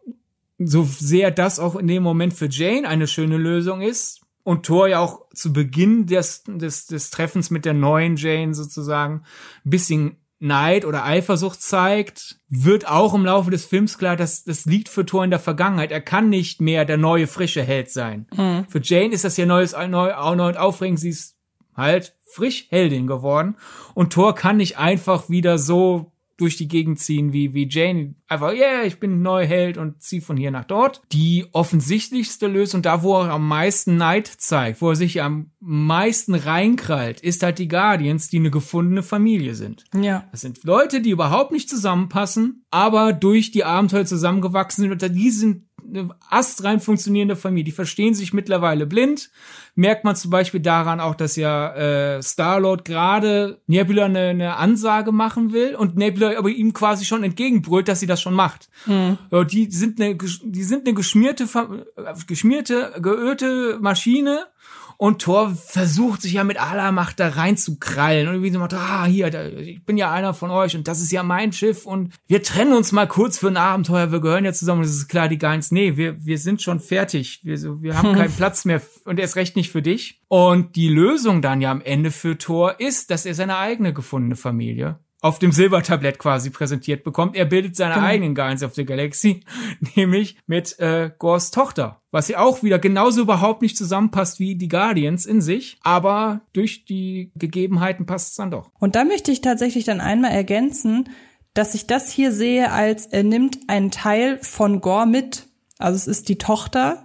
[0.59, 4.89] so sehr das auch in dem Moment für Jane eine schöne Lösung ist und Thor
[4.89, 9.23] ja auch zu Beginn des, des, des Treffens mit der neuen Jane sozusagen
[9.65, 14.67] ein bisschen Neid oder Eifersucht zeigt, wird auch im Laufe des Films klar, dass das
[14.67, 15.93] liegt für Thor in der Vergangenheit.
[15.93, 18.27] Er kann nicht mehr der neue, frische Held sein.
[18.37, 18.67] Mhm.
[18.69, 21.01] Für Jane ist das ja neues, neu, neu und aufregend.
[21.01, 21.37] Sie ist
[21.77, 23.57] halt frisch Heldin geworden.
[23.95, 28.15] Und Thor kann nicht einfach wieder so durch die Gegend ziehen wie, wie Jane.
[28.29, 31.03] Einfach, yeah, ich bin Neuheld und zieh von hier nach dort.
[31.13, 36.35] Die offensichtlichste Lösung, da wo er am meisten Neid zeigt, wo er sich am meisten
[36.35, 39.85] reinkrallt, ist halt die Guardians, die eine gefundene Familie sind.
[39.95, 40.29] Ja.
[40.33, 45.31] Das sind Leute, die überhaupt nicht zusammenpassen, aber durch die Abenteuer zusammengewachsen sind und die
[45.31, 47.65] sind eine astrein funktionierende Familie.
[47.65, 49.31] Die verstehen sich mittlerweile blind.
[49.75, 55.13] Merkt man zum Beispiel daran auch, dass ja äh, Star-Lord gerade Nebula eine, eine Ansage
[55.13, 58.69] machen will und Nebula aber ihm quasi schon entgegenbrüllt, dass sie das schon macht.
[58.87, 59.19] Mhm.
[59.51, 61.47] Die sind eine, die sind eine geschmierte,
[62.27, 64.47] geschmierte, geölte Maschine
[64.97, 69.05] und Thor versucht sich ja mit aller Macht da reinzukrallen und irgendwie so macht, ah,
[69.05, 72.43] hier, ich bin ja einer von euch und das ist ja mein Schiff und wir
[72.43, 74.81] trennen uns mal kurz für ein Abenteuer, wir gehören ja zusammen.
[74.81, 77.41] Und es ist klar, die Geins, nee, wir, wir sind schon fertig.
[77.45, 80.21] Wir, so, wir haben keinen Platz mehr und erst recht nicht für dich.
[80.29, 84.37] Und die Lösung dann ja am Ende für Thor ist, dass er seine eigene gefundene
[84.37, 87.35] Familie auf dem Silbertablett quasi präsentiert bekommt.
[87.35, 88.07] Er bildet seine genau.
[88.07, 89.41] eigenen Guardians of the Galaxy,
[89.97, 94.69] nämlich mit äh, Gors Tochter, was ja auch wieder genauso überhaupt nicht zusammenpasst wie die
[94.69, 98.71] Guardians in sich, aber durch die Gegebenheiten passt es dann doch.
[98.79, 101.09] Und da möchte ich tatsächlich dann einmal ergänzen,
[101.55, 105.47] dass ich das hier sehe als er nimmt einen Teil von Gore mit.
[105.79, 107.04] Also es ist die Tochter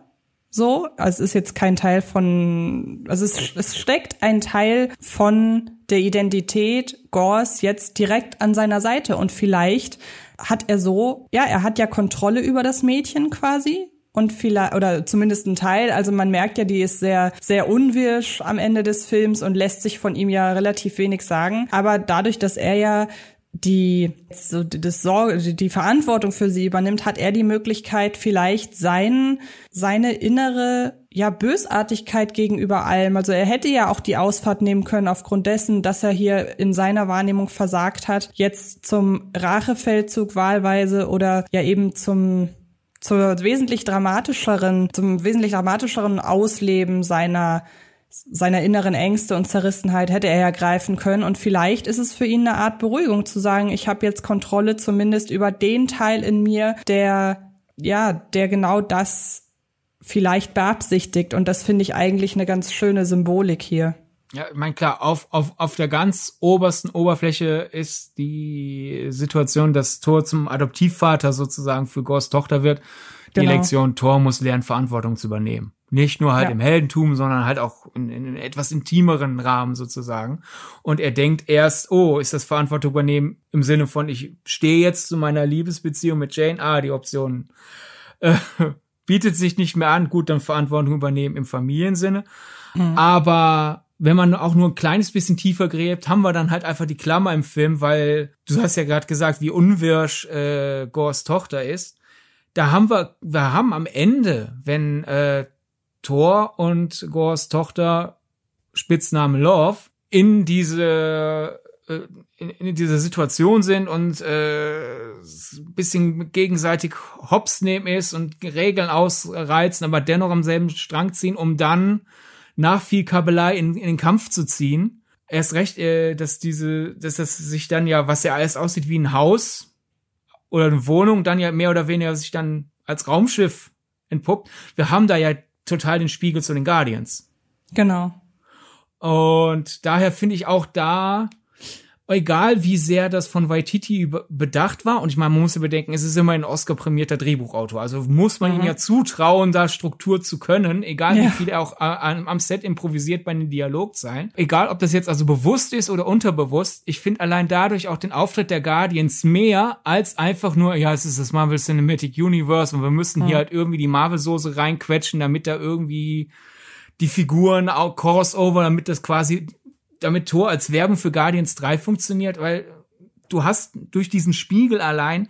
[0.49, 5.71] so, also es ist jetzt kein Teil von, also es, es steckt ein Teil von
[5.89, 9.17] der Identität Gors jetzt direkt an seiner Seite.
[9.17, 9.99] Und vielleicht
[10.39, 13.91] hat er so, ja, er hat ja Kontrolle über das Mädchen quasi.
[14.11, 18.41] Und vielleicht oder zumindest ein Teil, also man merkt ja, die ist sehr sehr unwirsch
[18.41, 22.39] am Ende des Films und lässt sich von ihm ja relativ wenig sagen, aber dadurch,
[22.39, 23.07] dass er ja
[23.51, 29.39] die so das Sorge, die Verantwortung für sie übernimmt, hat er die Möglichkeit, vielleicht sein,
[29.71, 33.17] seine innere ja Bösartigkeit gegenüber allem.
[33.17, 36.73] Also er hätte ja auch die Ausfahrt nehmen können aufgrund dessen, dass er hier in
[36.73, 42.49] seiner Wahrnehmung versagt hat, jetzt zum Rachefeldzug wahlweise oder ja eben zum
[43.01, 47.63] zur wesentlich dramatischeren, zum wesentlich dramatischeren Ausleben seiner
[48.09, 51.23] seiner inneren Ängste und Zerrissenheit hätte er ja greifen können.
[51.23, 54.77] Und vielleicht ist es für ihn eine Art Beruhigung zu sagen, ich habe jetzt Kontrolle
[54.77, 59.43] zumindest über den Teil in mir, der, ja, der genau das
[60.01, 61.33] vielleicht beabsichtigt.
[61.33, 63.95] Und das finde ich eigentlich eine ganz schöne Symbolik hier.
[64.33, 69.99] Ja, ich meine, klar, auf, auf, auf der ganz obersten Oberfläche ist die Situation, dass
[70.01, 72.81] Thor zum Adoptivvater sozusagen für Gors Tochter wird.
[73.35, 73.53] Die genau.
[73.53, 75.73] Lektion, Thor muss lernen, Verantwortung zu übernehmen.
[75.91, 76.51] Nicht nur halt ja.
[76.51, 80.41] im Heldentum, sondern halt auch in, in, etwas intimeren Rahmen sozusagen.
[80.83, 85.07] Und er denkt erst, oh, ist das Verantwortung übernehmen im Sinne von, ich stehe jetzt
[85.07, 86.61] zu meiner Liebesbeziehung mit Jane.
[86.61, 87.49] Ah, die Option
[88.19, 88.35] äh,
[89.05, 90.09] bietet sich nicht mehr an.
[90.09, 92.23] Gut, dann Verantwortung übernehmen im Familiensinne.
[92.75, 92.97] Mhm.
[92.97, 96.85] Aber wenn man auch nur ein kleines bisschen tiefer gräbt, haben wir dann halt einfach
[96.85, 101.63] die Klammer im Film, weil du hast ja gerade gesagt, wie unwirsch äh, Gors Tochter
[101.63, 101.97] ist.
[102.53, 105.45] Da haben wir, wir haben am Ende, wenn äh,
[106.01, 108.19] Thor und Gors Tochter
[108.73, 109.77] Spitzname Love
[110.09, 112.01] in diese äh,
[112.37, 114.81] in, in dieser Situation sind und äh,
[115.75, 121.57] bisschen gegenseitig Hops nehmen ist und Regeln ausreizen, aber dennoch am selben Strang ziehen, um
[121.57, 122.01] dann
[122.55, 125.03] nach viel Kabelei in, in den Kampf zu ziehen.
[125.27, 128.99] Erst recht, äh, dass diese, dass das sich dann ja, was ja alles aussieht wie
[128.99, 129.75] ein Haus
[130.49, 133.71] oder eine Wohnung, dann ja mehr oder weniger sich dann als Raumschiff
[134.09, 134.49] entpuppt.
[134.75, 135.33] Wir haben da ja
[135.69, 137.29] total den Spiegel zu den Guardians.
[137.73, 138.13] Genau.
[138.99, 141.29] Und daher finde ich auch da,
[142.09, 145.93] egal wie sehr das von Waititi bedacht war, und ich meine, man muss ja bedenken,
[145.93, 148.61] es ist immer ein Oscar-prämierter Drehbuchautor, also muss man mhm.
[148.61, 151.23] ihm ja zutrauen, da Struktur zu können, egal ja.
[151.23, 154.33] wie viel er auch äh, am Set improvisiert bei den Dialogzeilen.
[154.35, 158.11] Egal, ob das jetzt also bewusst ist oder unterbewusst, ich finde allein dadurch auch den
[158.11, 162.81] Auftritt der Guardians mehr als einfach nur, ja, es ist das Marvel Cinematic Universe und
[162.81, 163.27] wir müssen mhm.
[163.27, 166.29] hier halt irgendwie die Marvel-Soße reinquetschen, damit da irgendwie
[166.99, 169.47] die Figuren auch Crossover, damit das quasi
[169.99, 172.65] damit Tor als Werbung für Guardians 3 funktioniert, weil
[173.29, 175.29] du hast durch diesen Spiegel allein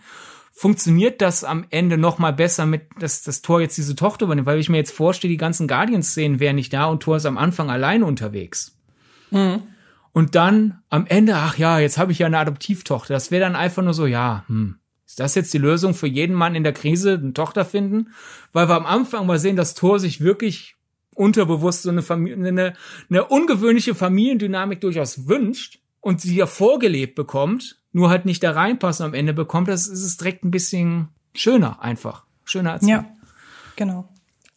[0.51, 4.45] funktioniert das am Ende noch mal besser mit, dass das Tor jetzt diese Tochter übernimmt,
[4.45, 7.38] weil ich mir jetzt vorstelle, die ganzen Guardians-Szenen wären nicht da und Tor ist am
[7.38, 8.78] Anfang allein unterwegs.
[9.32, 9.63] Mhm.
[10.11, 13.13] Und dann am Ende, ach ja, jetzt habe ich ja eine Adoptivtochter.
[13.13, 16.36] Das wäre dann einfach nur so, ja, hm, ist das jetzt die Lösung für jeden
[16.36, 18.09] Mann in der Krise, eine Tochter finden?
[18.51, 20.76] Weil wir am Anfang mal sehen, dass Tor sich wirklich
[21.20, 22.74] unterbewusst so eine, Familie, eine,
[23.09, 29.05] eine ungewöhnliche Familiendynamik durchaus wünscht und sie ja vorgelebt bekommt, nur halt nicht da reinpassen
[29.05, 32.24] am Ende bekommt, das ist es direkt ein bisschen schöner einfach.
[32.45, 32.88] Schöner als.
[32.88, 33.05] Ja,
[33.76, 34.07] genau.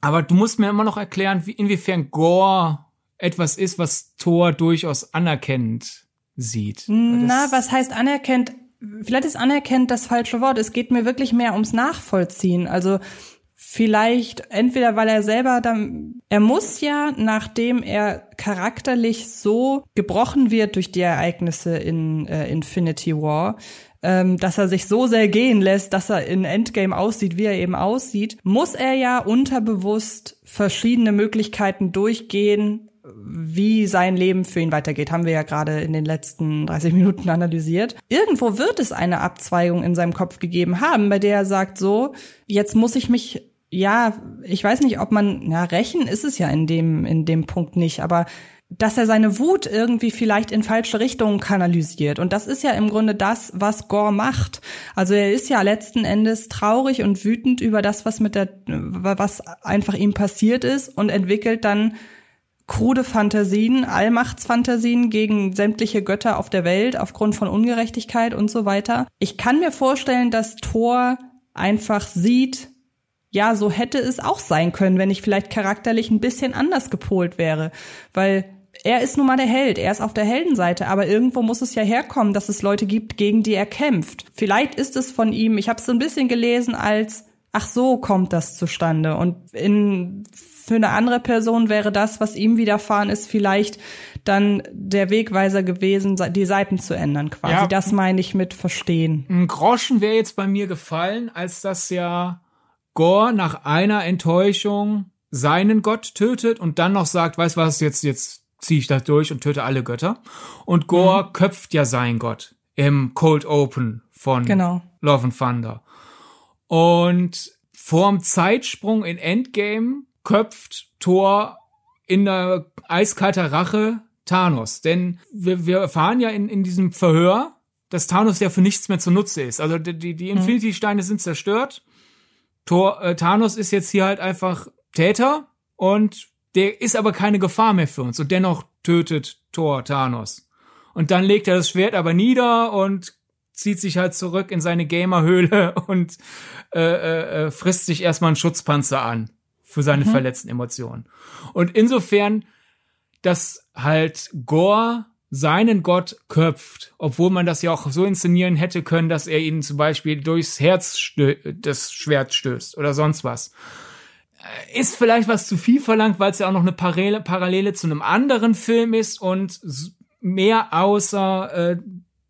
[0.00, 2.78] Aber du musst mir immer noch erklären, wie, inwiefern Gore
[3.18, 6.04] etwas ist, was Thor durchaus anerkennend
[6.36, 6.84] sieht.
[6.86, 8.52] Na, was heißt anerkennt?
[9.02, 10.58] Vielleicht ist anerkennt das falsche Wort.
[10.58, 12.66] Es geht mir wirklich mehr ums Nachvollziehen.
[12.66, 12.98] Also
[13.64, 20.74] vielleicht entweder weil er selber dann, er muss ja, nachdem er charakterlich so gebrochen wird
[20.74, 23.56] durch die Ereignisse in äh, Infinity War,
[24.02, 27.54] ähm, dass er sich so sehr gehen lässt, dass er in Endgame aussieht, wie er
[27.54, 35.12] eben aussieht, muss er ja unterbewusst verschiedene Möglichkeiten durchgehen, wie sein Leben für ihn weitergeht,
[35.12, 37.94] haben wir ja gerade in den letzten 30 Minuten analysiert.
[38.08, 42.14] Irgendwo wird es eine Abzweigung in seinem Kopf gegeben haben, bei der er sagt so,
[42.46, 44.12] jetzt muss ich mich ja,
[44.42, 47.74] ich weiß nicht, ob man, ja, rächen ist es ja in dem, in dem Punkt
[47.74, 48.26] nicht, aber
[48.68, 52.18] dass er seine Wut irgendwie vielleicht in falsche Richtungen kanalisiert.
[52.18, 54.60] Und das ist ja im Grunde das, was Gore macht.
[54.94, 59.40] Also er ist ja letzten Endes traurig und wütend über das, was mit der, was
[59.62, 61.94] einfach ihm passiert ist und entwickelt dann
[62.66, 69.06] krude Fantasien, Allmachtsfantasien gegen sämtliche Götter auf der Welt aufgrund von Ungerechtigkeit und so weiter.
[69.18, 71.18] Ich kann mir vorstellen, dass Thor
[71.52, 72.71] einfach sieht,
[73.32, 77.38] ja, so hätte es auch sein können, wenn ich vielleicht charakterlich ein bisschen anders gepolt
[77.38, 77.72] wäre,
[78.12, 78.44] weil
[78.84, 81.74] er ist nun mal der Held, er ist auf der Heldenseite, aber irgendwo muss es
[81.74, 84.26] ja herkommen, dass es Leute gibt, gegen die er kämpft.
[84.34, 87.98] Vielleicht ist es von ihm, ich habe es so ein bisschen gelesen als ach so
[87.98, 93.28] kommt das zustande und in für eine andere Person wäre das, was ihm widerfahren ist,
[93.28, 93.78] vielleicht
[94.24, 97.54] dann der Wegweiser gewesen, die Seiten zu ändern quasi.
[97.54, 99.26] Ja, das meine ich mit verstehen.
[99.28, 102.40] Ein Groschen wäre jetzt bei mir gefallen, als das ja
[102.94, 108.44] Gore nach einer Enttäuschung seinen Gott tötet und dann noch sagt, weißt was, jetzt, jetzt
[108.58, 110.22] ziehe ich das durch und töte alle Götter.
[110.66, 111.32] Und Gore mhm.
[111.32, 114.82] köpft ja seinen Gott im Cold Open von genau.
[115.00, 115.82] Love and Thunder.
[116.68, 121.58] Und vorm Zeitsprung in Endgame köpft Thor
[122.06, 124.82] in der eiskalter Rache Thanos.
[124.82, 127.56] Denn wir, wir erfahren ja in, in diesem Verhör,
[127.88, 129.60] dass Thanos ja für nichts mehr zunutze ist.
[129.60, 130.38] Also die, die mhm.
[130.38, 131.82] Infinity-Steine sind zerstört
[132.64, 137.72] Thor, äh, Thanos ist jetzt hier halt einfach Täter und der ist aber keine Gefahr
[137.72, 140.48] mehr für uns und dennoch tötet Thor Thanos.
[140.94, 143.14] Und dann legt er das Schwert aber nieder und
[143.52, 146.16] zieht sich halt zurück in seine Gamerhöhle und
[146.74, 149.30] äh, äh, äh, frisst sich erstmal einen Schutzpanzer an
[149.62, 150.10] für seine mhm.
[150.10, 151.06] verletzten Emotionen.
[151.54, 152.44] Und insofern,
[153.22, 159.08] dass halt Gore seinen Gott köpft, obwohl man das ja auch so inszenieren hätte können,
[159.08, 163.54] dass er ihn zum Beispiel durchs Herz des Schwert stößt oder sonst was.
[164.38, 167.72] Äh, ist vielleicht was zu viel verlangt, weil es ja auch noch eine Parallele, Parallele
[167.72, 169.58] zu einem anderen Film ist und
[170.20, 171.76] mehr außer äh,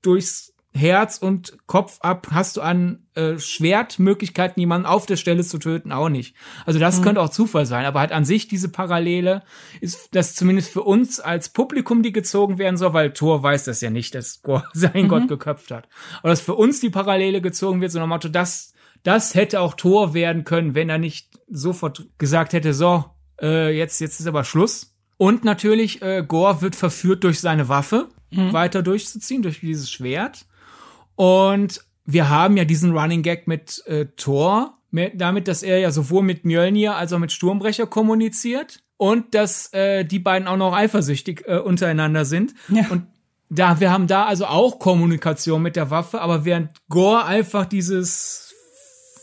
[0.00, 5.58] durchs Herz und Kopf ab hast du an äh, Schwertmöglichkeiten, jemanden auf der Stelle zu
[5.58, 6.34] töten, auch nicht.
[6.64, 7.04] Also das mhm.
[7.04, 9.42] könnte auch Zufall sein, aber halt an sich diese Parallele
[9.82, 13.82] ist das zumindest für uns als Publikum, die gezogen werden soll, weil Thor weiß das
[13.82, 15.08] ja nicht, dass Gott sein mhm.
[15.08, 15.88] Gott geköpft hat.
[16.20, 19.74] Aber dass für uns die Parallele gezogen wird, so nach Motto, das, das hätte auch
[19.74, 23.04] Thor werden können, wenn er nicht sofort gesagt hätte, so,
[23.42, 24.96] äh, jetzt, jetzt ist aber Schluss.
[25.18, 28.54] Und natürlich, äh, Gore wird verführt durch seine Waffe, mhm.
[28.54, 30.46] weiter durchzuziehen, durch dieses Schwert.
[31.22, 35.92] Und wir haben ja diesen Running Gag mit äh, Thor, mit, damit, dass er ja
[35.92, 40.74] sowohl mit Mjölnir als auch mit Sturmbrecher kommuniziert und dass äh, die beiden auch noch
[40.74, 42.54] eifersüchtig äh, untereinander sind.
[42.68, 42.88] Ja.
[42.90, 43.06] Und
[43.50, 48.52] da, wir haben da also auch Kommunikation mit der Waffe, aber während Gore einfach dieses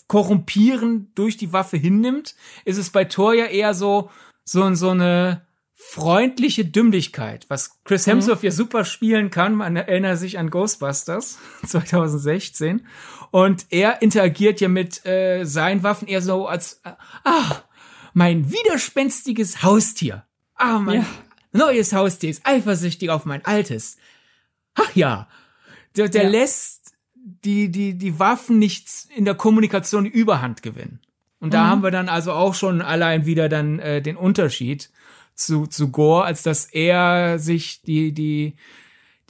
[0.08, 2.34] Korrumpieren durch die Waffe hinnimmt,
[2.64, 4.10] ist es bei Thor ja eher so,
[4.45, 5.41] so, so eine
[5.82, 8.12] freundliche Dümmlichkeit, was Chris mhm.
[8.12, 8.48] Hemsworth mhm.
[8.48, 9.56] ja super spielen kann.
[9.56, 12.86] Man erinnert sich an Ghostbusters 2016.
[13.32, 16.92] Und er interagiert ja mit äh, seinen Waffen eher so als, äh,
[17.24, 17.64] ah,
[18.14, 20.26] mein widerspenstiges Haustier.
[20.56, 21.08] Ah, mein ja.
[21.54, 23.98] neues Haustier ist eifersüchtig auf mein altes.
[24.76, 25.30] Ach ja,
[25.96, 26.30] der, der ja.
[26.30, 31.00] lässt die, die, die Waffen nicht in der Kommunikation Überhand gewinnen.
[31.40, 31.70] Und da mhm.
[31.70, 34.90] haben wir dann also auch schon allein wieder dann äh, den Unterschied
[35.40, 38.56] zu, zu Gore, als dass er sich die, die,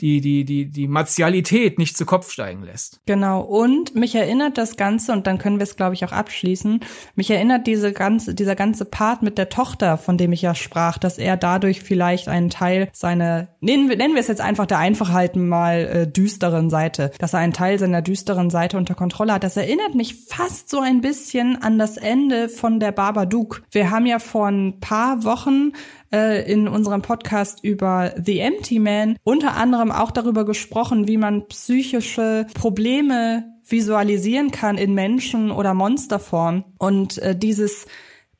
[0.01, 3.01] die, die, die, die Martialität nicht zu Kopf steigen lässt.
[3.05, 3.41] Genau.
[3.41, 6.79] Und mich erinnert das Ganze, und dann können wir es, glaube ich, auch abschließen,
[7.15, 10.97] mich erinnert diese ganze, dieser ganze Part mit der Tochter, von dem ich ja sprach,
[10.97, 14.79] dass er dadurch vielleicht einen Teil seiner, nennen wir, nennen wir es jetzt einfach der
[14.79, 19.43] Einfachheit mal äh, düsteren Seite, dass er einen Teil seiner düsteren Seite unter Kontrolle hat.
[19.43, 23.63] Das erinnert mich fast so ein bisschen an das Ende von der Babadook.
[23.71, 25.73] Wir haben ja vor ein paar Wochen
[26.11, 31.47] äh, in unserem Podcast über The Empty Man unter anderem auch darüber gesprochen, wie man
[31.47, 36.65] psychische Probleme visualisieren kann in Menschen oder Monsterform.
[36.77, 37.85] Und äh, dieses,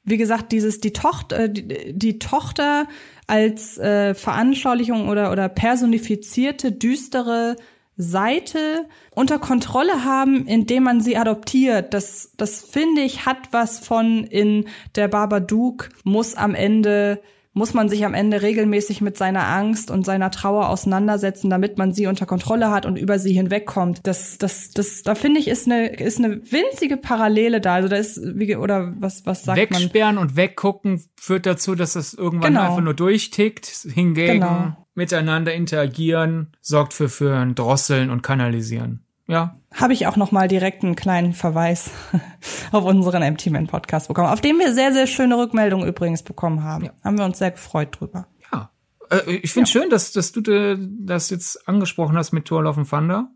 [0.03, 2.87] wie gesagt, dieses die Tochter, äh, die, die Tochter
[3.27, 7.55] als äh, Veranschaulichung oder oder personifizierte düstere
[7.95, 11.93] Seite unter Kontrolle haben, indem man sie adoptiert.
[11.93, 17.21] Das, das finde ich, hat was von in der Babadook muss am Ende
[17.53, 21.93] muss man sich am Ende regelmäßig mit seiner Angst und seiner Trauer auseinandersetzen, damit man
[21.93, 24.01] sie unter Kontrolle hat und über sie hinwegkommt.
[24.03, 27.75] Das, das, das, da finde ich, ist eine, ist eine winzige Parallele da.
[27.75, 29.81] Also da ist, wie, oder was, was sagt Wegsperren man?
[29.81, 32.69] Wegsperren und weggucken führt dazu, dass es irgendwann genau.
[32.69, 33.65] einfach nur durchtickt.
[33.93, 34.87] Hingegen genau.
[34.93, 39.05] miteinander interagieren sorgt für, für ein Drosseln und Kanalisieren.
[39.29, 39.59] Ja.
[39.75, 41.91] Habe ich auch noch mal direkt einen kleinen Verweis
[42.71, 46.63] auf unseren Empty Man Podcast bekommen, auf dem wir sehr, sehr schöne Rückmeldungen übrigens bekommen
[46.63, 46.85] haben.
[46.85, 46.91] Ja.
[47.03, 48.27] Haben wir uns sehr gefreut drüber.
[48.51, 48.71] Ja.
[49.11, 49.71] Äh, ich finde ja.
[49.71, 50.41] schön, dass, dass du
[50.99, 53.29] das jetzt angesprochen hast mit Thor Love Thunder,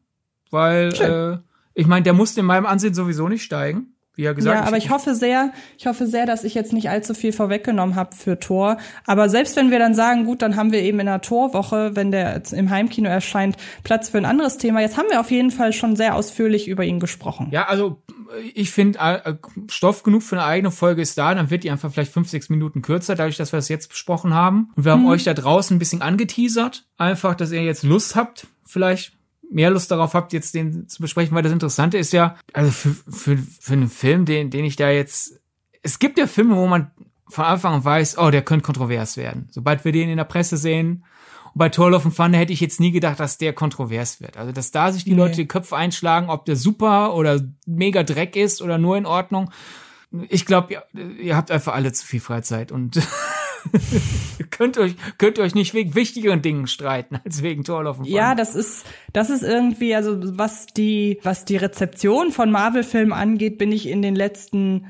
[0.49, 1.37] weil äh,
[1.75, 4.77] ich meine, der musste in meinem Ansehen sowieso nicht steigen wie er gesagt Ja, aber
[4.77, 8.39] ich hoffe sehr, ich hoffe sehr, dass ich jetzt nicht allzu viel vorweggenommen habe für
[8.39, 8.77] Tor.
[9.05, 12.11] Aber selbst wenn wir dann sagen, gut, dann haben wir eben in der Torwoche, wenn
[12.11, 14.81] der im Heimkino erscheint, Platz für ein anderes Thema.
[14.81, 17.47] Jetzt haben wir auf jeden Fall schon sehr ausführlich über ihn gesprochen.
[17.51, 18.01] Ja, also
[18.53, 19.35] ich finde, äh,
[19.69, 22.49] Stoff genug für eine eigene Folge ist da, dann wird die einfach vielleicht fünf, sechs
[22.49, 24.71] Minuten kürzer, dadurch, dass wir das jetzt besprochen haben.
[24.75, 25.09] Und wir haben hm.
[25.09, 26.85] euch da draußen ein bisschen angeteasert.
[26.97, 29.13] Einfach, dass ihr jetzt Lust habt, vielleicht
[29.53, 32.95] mehr Lust darauf habt, jetzt den zu besprechen, weil das Interessante ist ja, also für,
[33.11, 35.39] für, für einen Film, den, den ich da jetzt,
[35.81, 36.91] es gibt ja Filme, wo man
[37.27, 39.47] von Anfang an weiß, oh, der könnte kontrovers werden.
[39.51, 41.03] Sobald wir den in der Presse sehen,
[41.53, 44.37] und bei Tour of Thunder hätte ich jetzt nie gedacht, dass der kontrovers wird.
[44.37, 45.17] Also, dass da sich die nee.
[45.17, 49.51] Leute die Köpfe einschlagen, ob der super oder mega Dreck ist oder nur in Ordnung.
[50.29, 50.83] Ich glaube, ihr,
[51.19, 52.99] ihr habt einfach alle zu viel Freizeit und
[54.49, 58.05] könnt euch könnt euch nicht wegen wichtigeren Dingen streiten als wegen Torlaufen.
[58.05, 63.13] Ja, das ist das ist irgendwie also was die was die Rezeption von Marvel Filmen
[63.13, 64.87] angeht, bin ich in den letzten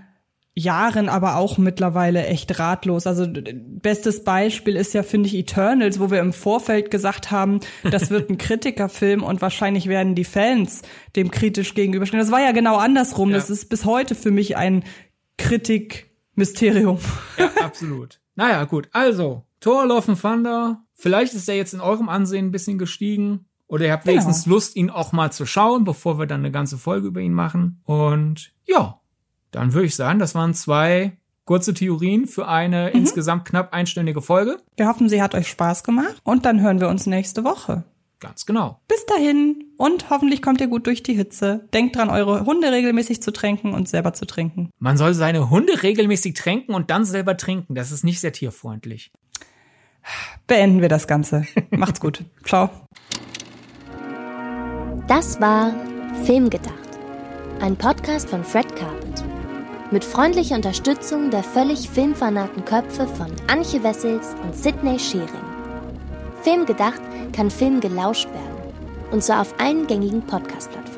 [0.55, 3.07] Jahren aber auch mittlerweile echt ratlos.
[3.07, 7.59] Also bestes Beispiel ist ja, finde ich, Eternals, wo wir im Vorfeld gesagt haben,
[7.89, 10.83] das wird ein Kritikerfilm und wahrscheinlich werden die Fans
[11.15, 12.21] dem kritisch gegenüberstehen.
[12.21, 13.31] Das war ja genau andersrum.
[13.31, 13.37] Ja.
[13.37, 14.83] Das ist bis heute für mich ein
[15.37, 16.99] Kritik-Mysterium.
[17.37, 18.19] Ja, absolut.
[18.35, 18.89] Naja, gut.
[18.91, 20.83] Also, and Thunder.
[20.93, 23.45] Vielleicht ist er jetzt in eurem Ansehen ein bisschen gestiegen.
[23.67, 24.13] Oder ihr habt genau.
[24.13, 27.33] wenigstens Lust, ihn auch mal zu schauen, bevor wir dann eine ganze Folge über ihn
[27.33, 27.81] machen.
[27.85, 28.99] Und ja,
[29.51, 32.99] dann würde ich sagen, das waren zwei kurze Theorien für eine mhm.
[32.99, 34.57] insgesamt knapp einstündige Folge.
[34.77, 37.83] Wir hoffen, sie hat euch Spaß gemacht und dann hören wir uns nächste Woche.
[38.23, 38.79] Ganz genau.
[38.87, 41.67] Bis dahin und hoffentlich kommt ihr gut durch die Hitze.
[41.73, 44.69] Denkt dran, eure Hunde regelmäßig zu tränken und selber zu trinken.
[44.79, 47.75] Man soll seine Hunde regelmäßig tränken und dann selber trinken.
[47.75, 49.11] Das ist nicht sehr tierfreundlich.
[50.47, 51.45] Beenden wir das Ganze.
[51.69, 52.23] Macht's gut.
[52.45, 52.69] Ciao.
[55.09, 55.75] Das war
[56.23, 56.77] Filmgedacht.
[57.59, 59.21] Ein Podcast von Fred Carpet.
[59.91, 65.52] Mit freundlicher Unterstützung der völlig filmfanaten Köpfe von Anche Wessels und Sidney Schering.
[66.43, 67.01] Filmgedacht
[67.33, 68.73] kann Film gelauscht werden.
[69.11, 70.92] Und zwar auf allen gängigen Podcast-Plattformen.